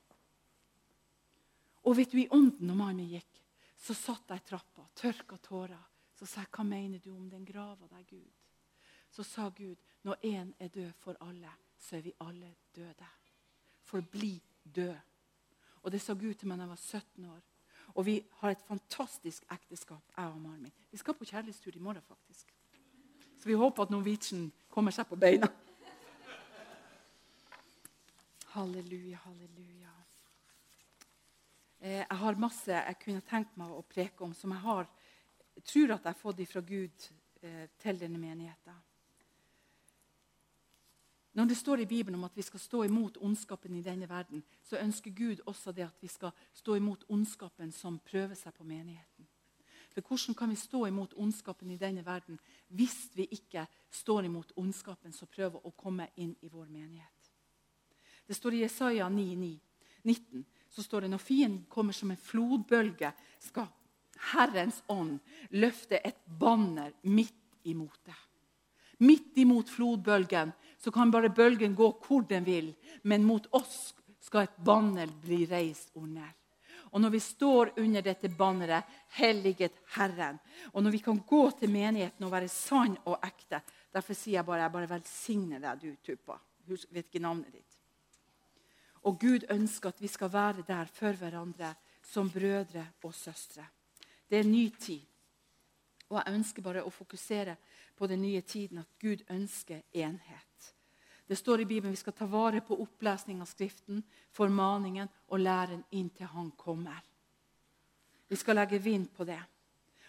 [1.84, 3.42] Og vet du, i ånden når mannen gikk,
[3.78, 5.86] så satt jeg i trappa, tørka tårer.
[6.14, 8.45] Så sa jeg, 'Hva mener du om den grava der, Gud?'
[9.16, 13.08] Så sa Gud, 'Når én er død for alle, så er vi alle døde.'
[13.84, 14.44] Forbli
[14.76, 14.96] død.
[15.84, 17.42] Og det sa Gud til meg da jeg var 17 år.
[17.96, 20.72] Og vi har et fantastisk ekteskap, jeg og mannen min.
[20.92, 22.54] Vi skal på kjærlighetstur i morgen, faktisk.
[23.40, 25.48] Så vi håper at Norwegian kommer seg på beina.
[28.48, 29.94] Halleluja, halleluja.
[31.80, 34.90] Eh, jeg har masse jeg kunne tenkt meg å preke om, som jeg har,
[35.64, 37.08] tror at jeg har fått fra Gud
[37.42, 38.95] eh, til denne menigheten.
[41.36, 44.44] Når det står i Bibelen om at vi skal stå imot ondskapen i denne verden,
[44.64, 48.64] så ønsker Gud også det at vi skal stå imot ondskapen som prøver seg på
[48.64, 49.28] menigheten.
[49.92, 54.52] For Hvordan kan vi stå imot ondskapen i denne verden hvis vi ikke står imot
[54.56, 57.32] ondskapen som prøver å komme inn i vår menighet?
[58.28, 59.60] Det står i Jesaja 9, 9,
[60.04, 63.68] 19 så står det når fienden kommer som en flodbølge, skal
[64.34, 65.20] Herrens ånd
[65.56, 68.18] løfte et banner midt imot det.
[69.04, 70.52] Midt imot flodbølgen
[70.86, 72.68] så kan bare bølgen gå hvor den vil,
[73.10, 76.28] men mot oss skal et banner bli reist under.
[76.94, 78.86] Og når vi står under dette banneret,
[79.18, 80.38] helliget Herren,
[80.74, 83.64] og når vi kan gå til menigheten og være sann og ekte
[83.96, 86.36] Derfor sier jeg bare jeg bare velsigner deg, du tuppa.
[86.68, 87.78] Husk, vet ikke navnet ditt.
[89.08, 91.74] Og Gud ønsker at vi skal være der for hverandre
[92.04, 93.66] som brødre og søstre.
[94.30, 95.02] Det er en ny tid.
[96.12, 97.56] Og jeg ønsker bare å fokusere
[97.96, 100.55] på den nye tiden, at Gud ønsker enhet.
[101.28, 105.84] Det står i Bibelen vi skal ta vare på opplesning av Skriften, formaningen og læren
[105.90, 107.02] inntil Han kommer.
[108.28, 109.42] Vi skal legge vind på det.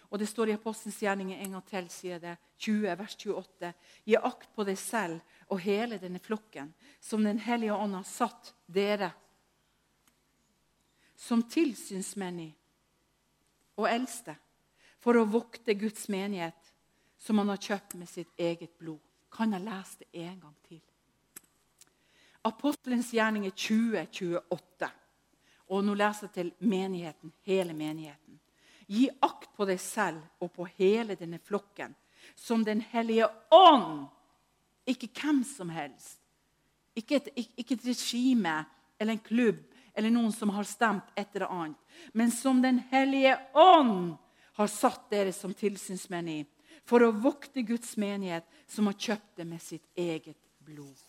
[0.09, 3.73] Og Det står i Apostelens gjerninger en gang til, sier det, 20, vers 28.
[4.05, 8.53] Gi akt på deg selv og hele denne flokken, som Den hellige ånd har satt
[8.65, 9.11] dere
[11.17, 12.51] som tilsynsmenn i
[13.77, 14.33] og eldste,
[15.01, 16.73] for å vokte Guds menighet,
[17.17, 19.01] som han har kjøpt med sitt eget blod.
[19.33, 20.81] Kan jeg lese det en gang til?
[22.47, 24.89] Apostelens gjerning er 2028.
[25.67, 28.39] Og nå leser jeg til menigheten, hele menigheten.
[28.87, 31.95] Gi akt på deg selv og på hele denne flokken,
[32.35, 34.07] som Den hellige ånd
[34.87, 36.21] ikke hvem som helst.
[36.95, 37.27] Ikke et,
[37.59, 38.61] ikke et regime
[38.97, 39.59] eller en klubb
[39.97, 41.77] eller noen som har stemt et eller annet.
[42.13, 44.15] Men som Den hellige ånd
[44.57, 46.39] har satt dere som tilsynsmenn i.
[46.87, 51.06] For å vokte Guds menighet, som har kjøpt det med sitt eget blod.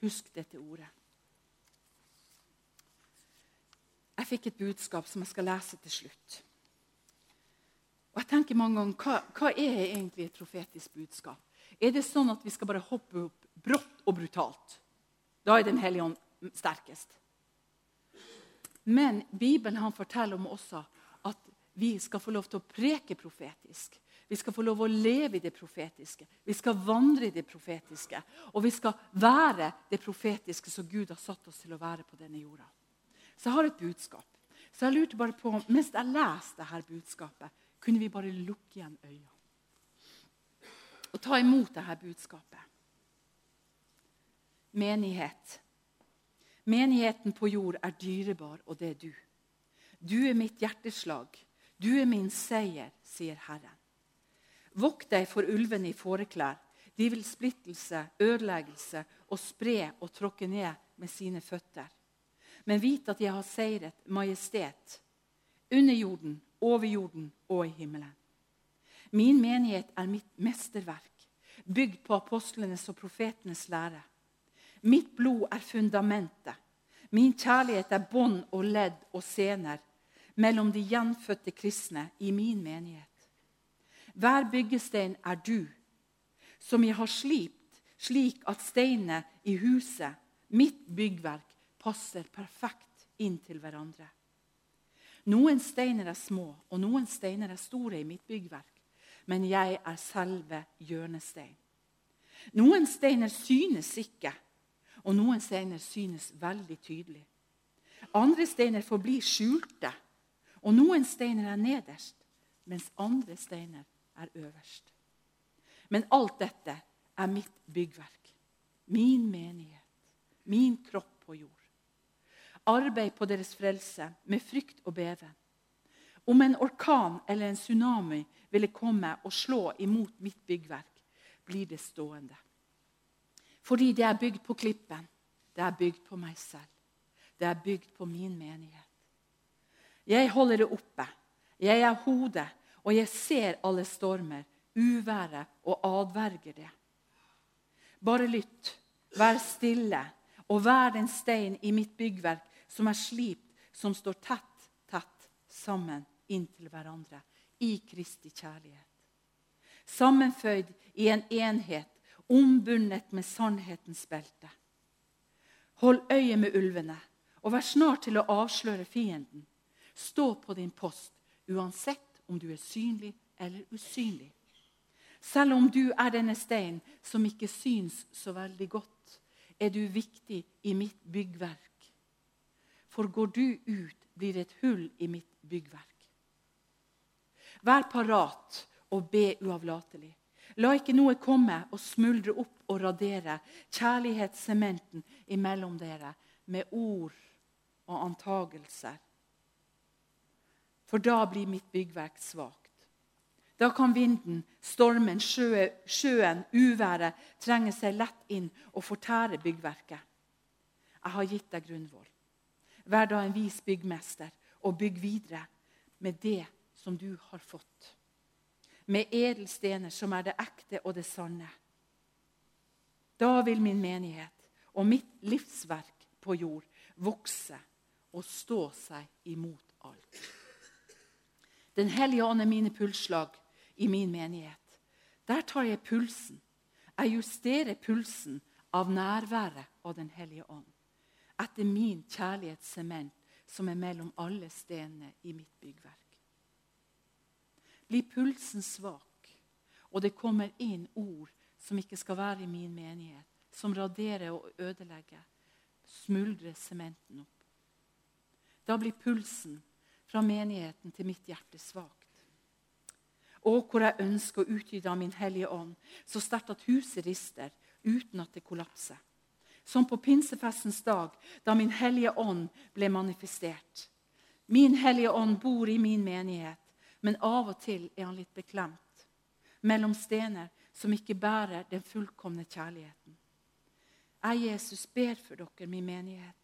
[0.00, 0.88] Husk dette ordet.
[4.20, 6.40] Jeg fikk et budskap som jeg skal lese til slutt.
[8.12, 11.40] Og jeg tenker mange ganger, Hva, hva er egentlig et profetisk budskap?
[11.80, 14.76] Er det sånn at vi skal bare hoppe opp brått og brutalt?
[15.46, 17.16] Da er Den hellige ånd sterkest.
[18.84, 20.82] Men Bibelen han forteller om også
[21.28, 23.96] at vi skal få lov til å preke profetisk.
[24.30, 26.26] Vi skal få lov å leve i det profetiske.
[26.46, 28.20] Vi skal vandre i det profetiske.
[28.54, 32.18] Og vi skal være det profetiske som Gud har satt oss til å være på
[32.20, 32.68] denne jorda.
[33.34, 34.38] Så jeg har et budskap.
[34.70, 38.96] Så jeg lurte bare på, Mens jeg leste dette budskapet, kunne vi bare lukke igjen
[39.02, 39.40] øynene
[41.10, 42.60] og ta imot dette budskapet.
[44.78, 45.60] Menighet.
[46.70, 49.12] Menigheten på jord er dyrebar, og det er du.
[49.98, 51.34] Du er mitt hjerteslag,
[51.82, 53.79] du er min seier, sier Herren.
[54.78, 56.58] Vokt deg for ulvene i fåreklær.
[56.96, 61.88] De vil splittelse, ødeleggelse og spre og tråkke ned med sine føtter.
[62.64, 65.00] Men vit at jeg har seiret majestet
[65.72, 68.12] under jorden, over jorden og i himmelen.
[69.12, 71.26] Min menighet er mitt mesterverk,
[71.64, 74.02] bygd på apostlenes og profetenes lære.
[74.82, 76.54] Mitt blod er fundamentet.
[77.10, 79.80] Min kjærlighet er bånd og ledd og sener
[80.36, 83.09] mellom de gjenfødte kristne i min menighet.
[84.20, 85.64] Hver byggestein er du,
[86.60, 87.56] som jeg har slipt
[88.00, 90.16] slik at steinene i huset,
[90.56, 91.46] mitt byggverk,
[91.80, 94.08] passer perfekt inn til hverandre.
[95.32, 98.80] Noen steiner er små, og noen steiner er store i mitt byggverk,
[99.28, 101.56] men jeg er selve hjørnestein.
[102.56, 104.32] Noen steiner synes ikke,
[105.04, 107.24] og noen steiner synes veldig tydelig.
[108.16, 109.92] Andre steiner forblir skjulte,
[110.64, 112.16] og noen steiner er nederst,
[112.64, 113.84] mens andre steiner
[114.20, 114.92] er øverst.
[115.90, 116.76] Men alt dette
[117.16, 118.34] er mitt byggverk,
[118.86, 119.88] min menighet,
[120.44, 121.66] min kropp på jord.
[122.66, 125.32] Arbeid på deres frelse med frykt og beven.
[126.26, 131.02] Om en orkan eller en tsunami ville komme og slå imot mitt byggverk,
[131.44, 132.36] blir det stående.
[133.62, 135.08] Fordi det er bygd på klippen.
[135.56, 136.68] Det er bygd på meg selv.
[137.38, 138.86] Det er bygd på min menighet.
[140.06, 141.06] Jeg holder det oppe.
[141.60, 142.48] Jeg er hodet,
[142.90, 144.42] og jeg ser alle stormer,
[144.74, 146.70] uværet og adverger det.
[148.02, 148.72] Bare lytt,
[149.14, 150.00] vær stille,
[150.50, 156.02] og vær den stein i mitt byggverk som er slipt, som står tett, tett sammen
[156.34, 157.22] inntil hverandre
[157.62, 158.88] i Kristi kjærlighet.
[159.86, 161.86] Sammenføyd i en enhet,
[162.26, 164.50] ombundet med sannhetens belte.
[165.78, 166.98] Hold øye med ulvene,
[167.42, 169.46] og vær snart til å avsløre fienden.
[169.94, 171.14] Stå på din post,
[171.46, 174.30] uansett om du er synlig eller usynlig.
[175.20, 179.18] Selv om du er denne steinen som ikke syns så veldig godt,
[179.60, 181.90] er du viktig i mitt byggverk.
[182.88, 185.86] For går du ut, blir det et hull i mitt byggverk.
[187.62, 190.14] Vær parat og be uavlatelig.
[190.56, 193.36] La ikke noe komme og smuldre opp og radere
[193.70, 195.04] kjærlighetssementen
[195.36, 196.14] imellom dere
[196.50, 197.14] med ord
[197.90, 198.96] og antagelser.
[200.90, 202.56] For da blir mitt byggverk svakt.
[203.60, 210.00] Da kan vinden, stormen, sjø, sjøen, uværet trenge seg lett inn og fortære byggverket.
[211.04, 212.08] Jeg har gitt deg grunnvoll.
[212.90, 214.32] Vær da en vis byggmester
[214.64, 215.44] og bygg videre
[215.98, 217.94] med det som du har fått.
[218.86, 221.48] Med edelstener som er det ekte og det sanne.
[223.20, 226.64] Da vil min menighet og mitt livsverk på jord
[226.96, 227.60] vokse
[228.16, 230.39] og stå seg imot alt.
[231.76, 233.36] Den hellige ånd er mine pulsslag
[233.76, 234.80] i min menighet.
[235.28, 236.40] Der tar jeg pulsen.
[236.98, 238.40] Jeg justerer pulsen
[238.72, 240.66] av nærværet av Den hellige ånd.
[241.40, 243.12] Etter min kjærlighetssement
[243.46, 246.18] som er mellom alle stenene i mitt byggverk.
[247.88, 249.30] Blir pulsen svak,
[249.90, 254.50] og det kommer inn ord som ikke skal være i min menighet, som raderer og
[254.58, 255.22] ødelegger,
[255.84, 257.40] smuldrer sementen opp.
[258.66, 259.58] Da blir pulsen
[260.10, 262.08] fra menigheten til mitt hjerte svakt.
[263.46, 267.52] Og hvor jeg ønsker å utgyte av Min Hellige Ånd, så sterkt at huset rister
[267.86, 268.98] uten at det kollapser.
[269.64, 273.86] Som på pinsefestens dag, da Min Hellige Ånd ble manifestert.
[274.46, 276.58] Min Hellige Ånd bor i min menighet,
[277.00, 279.06] men av og til er han litt beklemt.
[279.62, 283.16] Mellom stener som ikke bærer den fullkomne kjærligheten.
[284.20, 286.36] Jeg, Jesus, ber for dere, min menighet.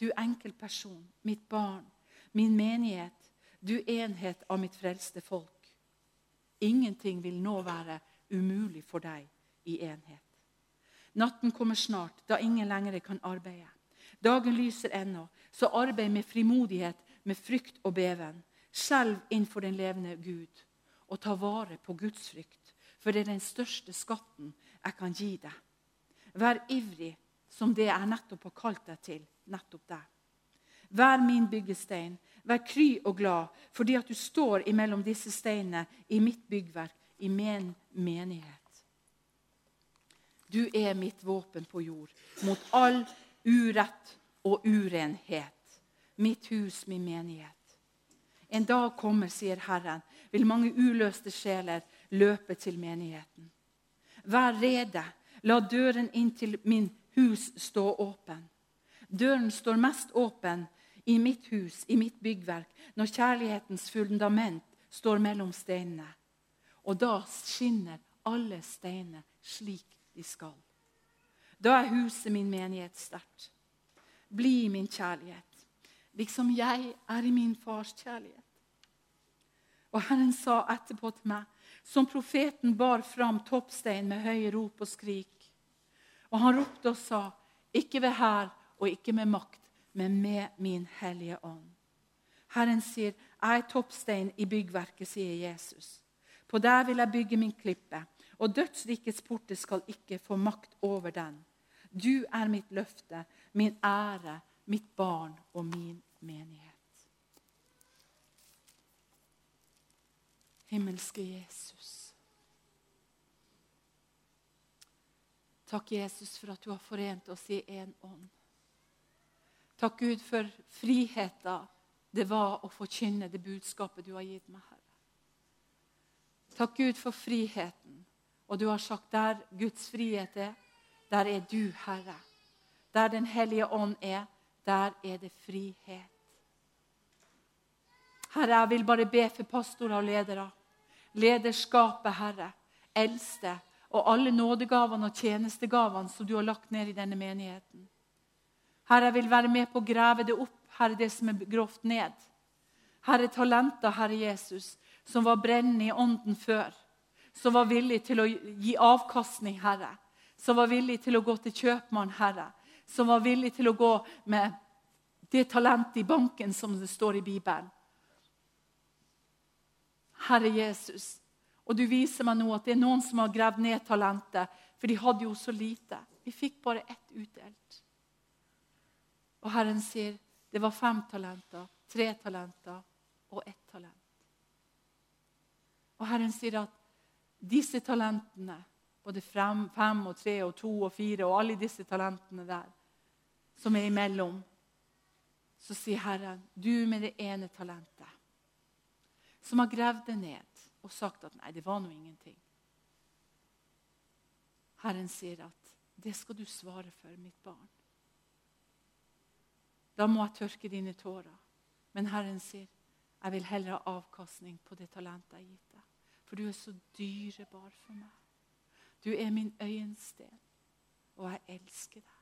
[0.00, 1.84] Du enkeltperson, mitt barn,
[2.32, 3.30] min menighet,
[3.60, 5.68] du enhet av mitt frelste folk.
[6.60, 7.98] Ingenting vil nå være
[8.30, 9.28] umulig for deg
[9.68, 10.22] i enhet.
[11.12, 13.68] Natten kommer snart, da ingen lenger kan arbeide.
[14.22, 18.42] Dagen lyser ennå, så arbeid med frimodighet, med frykt og beven.
[18.72, 20.62] Skjelv innenfor den levende Gud,
[21.08, 24.54] og ta vare på Guds frykt, for det er den største skatten
[24.84, 25.58] jeg kan gi deg.
[26.38, 27.12] Vær ivrig
[27.52, 30.06] som det jeg nettopp har kalt deg til, nettopp deg.
[30.92, 36.18] Vær min byggestein, Vær kry og glad fordi at du står imellom disse steinene i
[36.20, 38.82] mitt byggverk, i min menighet.
[40.52, 42.10] Du er mitt våpen på jord
[42.42, 43.04] mot all
[43.46, 45.78] urett og urenhet.
[46.16, 47.78] Mitt hus, min menighet.
[48.48, 51.80] En dag kommer, sier Herren, vil mange uløste sjeler
[52.10, 53.48] løpe til menigheten.
[54.24, 55.04] Vær rede.
[55.42, 58.44] La døren inn til min hus stå åpen.
[59.08, 60.66] Døren står mest åpen
[61.04, 66.08] i mitt hus, i mitt byggverk, når kjærlighetens fundament står mellom steinene.
[66.84, 70.54] Og da skinner alle steiner slik de skal.
[71.62, 73.50] Da er huset min menighet sterkt.
[74.32, 75.66] Bli min kjærlighet,
[76.16, 78.40] liksom jeg er i min fars kjærlighet.
[79.92, 81.44] Og Herren sa etterpå til meg,
[81.84, 85.50] som profeten bar fram toppstein med høye rop og skrik.
[86.32, 87.26] Og han ropte og sa,
[87.76, 88.48] ikke ved hær
[88.80, 89.61] og ikke med makt,
[89.92, 91.70] men med min hellige ånd.
[92.54, 93.12] Herren sier,
[93.42, 96.02] 'Jeg er toppstein i byggverket', sier Jesus.
[96.48, 98.04] På der vil jeg bygge min klippe,
[98.38, 101.44] og dødsrikets porter skal ikke få makt over den.
[101.92, 106.72] Du er mitt løfte, min ære, mitt barn og min menighet.
[110.66, 112.14] Himmelske Jesus.
[115.66, 118.28] Takk, Jesus, for at du har forent oss i én ånd.
[119.82, 121.64] Takk, Gud, for friheten
[122.14, 124.92] det var å forkynne det budskapet du har gitt meg, Herre.
[126.54, 127.96] Takk, Gud, for friheten.
[128.46, 130.52] Og du har sagt der Guds frihet er,
[131.10, 132.14] der er du, Herre.
[132.94, 134.26] Der Den hellige ånd er,
[134.66, 136.10] der er det frihet.
[138.34, 140.50] Herre, jeg vil bare be for pastorer og ledere.
[141.14, 142.52] Lederskapet, Herre.
[142.94, 143.58] Eldste.
[143.90, 147.88] Og alle nådegavene og tjenestegavene som du har lagt ned i denne menigheten.
[148.90, 151.84] Herre, jeg vil være med på å grave det opp, Herre, det som er grovt
[151.84, 152.14] ned.
[153.06, 156.72] Herre, talenter, Herre Jesus, som var brennende i ånden før.
[157.34, 159.94] Som var villig til å gi avkastning, Herre.
[160.36, 162.50] Som var villig til å gå til kjøpmann, Herre.
[162.86, 163.92] Som var villig til å gå
[164.30, 164.52] med
[165.32, 167.70] det talentet i banken som det står i Bibelen.
[170.28, 171.16] Herre Jesus,
[171.66, 174.90] og du viser meg nå at det er noen som har gravd ned talentet, for
[174.90, 175.98] de hadde jo så lite.
[176.22, 177.81] Vi fikk bare ett utdelt.
[179.42, 180.18] Og Herren sier
[180.52, 182.82] det var fem talenter, tre talenter
[183.32, 183.98] og ett talent.
[185.98, 186.78] Og Herren sier at
[187.38, 188.58] disse talentene,
[189.02, 192.68] både fem, fem og tre og to og fire og alle disse talentene der,
[193.58, 194.38] som er imellom,
[195.62, 198.18] så sier Herren, du med det ene talentet,
[199.42, 202.36] som har gravd det ned og sagt at nei, det var nå ingenting.
[204.82, 207.68] Herren sier at det skal du svare for, mitt barn.
[209.96, 211.38] Da må jeg tørke dine tårer.
[211.92, 212.68] Men Herren sier,
[213.22, 215.84] jeg vil heller ha avkastning på det talentet jeg har gitt deg.
[216.24, 218.18] For du er så dyrebar for meg.
[219.04, 220.40] Du er min øyensten,
[221.16, 222.18] og jeg elsker deg.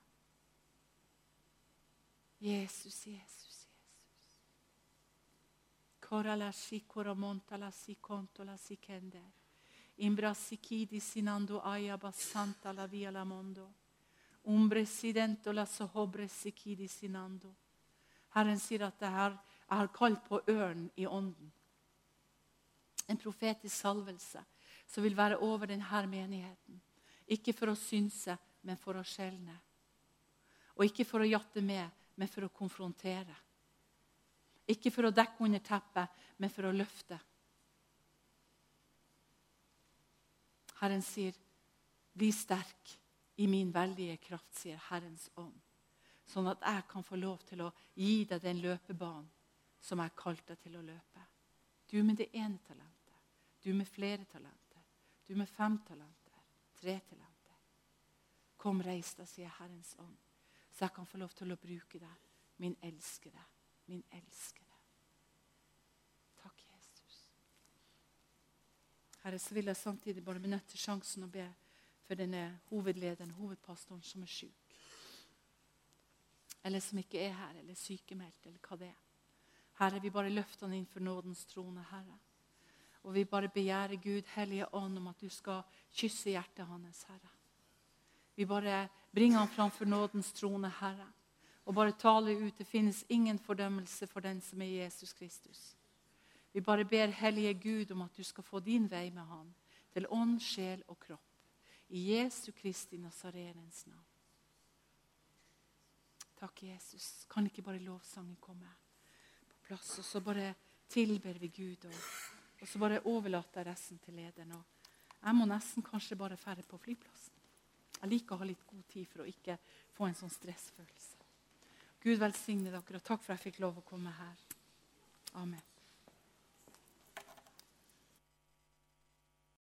[2.41, 3.68] Jesus, Jesus, Jesus.
[6.01, 9.31] Korala si koramontala si kontola si kender.
[9.97, 13.68] Imbra si kidi sinando aya basanta la via la mondo.
[14.43, 17.55] Umbre sidento la sohobre si kidi sinando.
[18.35, 19.35] Herren sier at har,
[19.66, 21.51] jeg har kalt på ørnen i ånden.
[23.11, 24.43] En profetisk salvelse
[24.87, 26.81] som vil være over denne menigheten.
[27.26, 29.57] Ikke for å synse, men for å skjelne.
[30.76, 33.35] Og ikke for å jatte med, men for å konfrontere.
[34.70, 37.18] Ikke for å dekke under teppet, men for å løfte.
[40.81, 41.35] Herren sier,
[42.14, 42.99] 'Bli sterk
[43.37, 45.70] i min veldige kraft', sier Herrens ånd
[46.31, 49.28] sånn at jeg kan få lov til å gi deg den løpebanen
[49.81, 51.26] som jeg kalte deg til å løpe.
[51.91, 53.20] Du med det ene talentet,
[53.64, 54.83] du med flere talenter,
[55.26, 56.43] du med fem talenter,
[56.78, 57.57] tre talenter.
[58.61, 60.18] Kom, reis deg, sier Herrens ånd,
[60.70, 62.28] så jeg kan få lov til å bruke deg,
[62.61, 63.43] min elskede,
[63.89, 64.78] min elskede.
[66.43, 67.18] Takk, Jesus.
[69.24, 71.49] Herre, så vil jeg samtidig bare benytte sjansen å be
[72.05, 74.60] for denne hovedlederen, hovedpastoren, som er sjuk
[76.65, 78.99] eller som ikke er her, eller sykemeldt, eller hva det er.
[79.81, 82.19] Herre, vi bare løfter han inn for nådens trone, Herre.
[83.03, 87.31] Og vi bare begjærer Gud, Hellige Ånd, om at du skal kysse hjertet hans, Herre.
[88.37, 91.09] Vi bare bringer han fram for nådens trone, Herre.
[91.65, 95.77] Og bare taler ut det finnes ingen fordømmelse for den som er Jesus Kristus.
[96.53, 99.55] Vi bare ber Hellige Gud om at du skal få din vei med han,
[99.93, 101.27] til ånd, sjel og kropp.
[101.89, 104.10] I Jesu Kristi Nazarenes navn.
[106.41, 107.26] Takk, Jesus.
[107.28, 108.68] Kan ikke bare lovsangen komme
[109.51, 109.99] på plass?
[110.01, 110.55] Og så bare
[110.88, 111.99] tilber vi Gud, og,
[112.61, 114.55] og så bare overlater jeg resten til lederen.
[114.57, 117.36] Og jeg må nesten kanskje bare ferde på flyplassen.
[118.01, 119.59] Jeg liker å ha litt god tid for å ikke
[119.93, 121.18] få en sånn stressfølelse.
[122.01, 124.47] Gud velsigne dere, og takk for at jeg fikk lov å komme her.
[125.36, 125.70] Amen.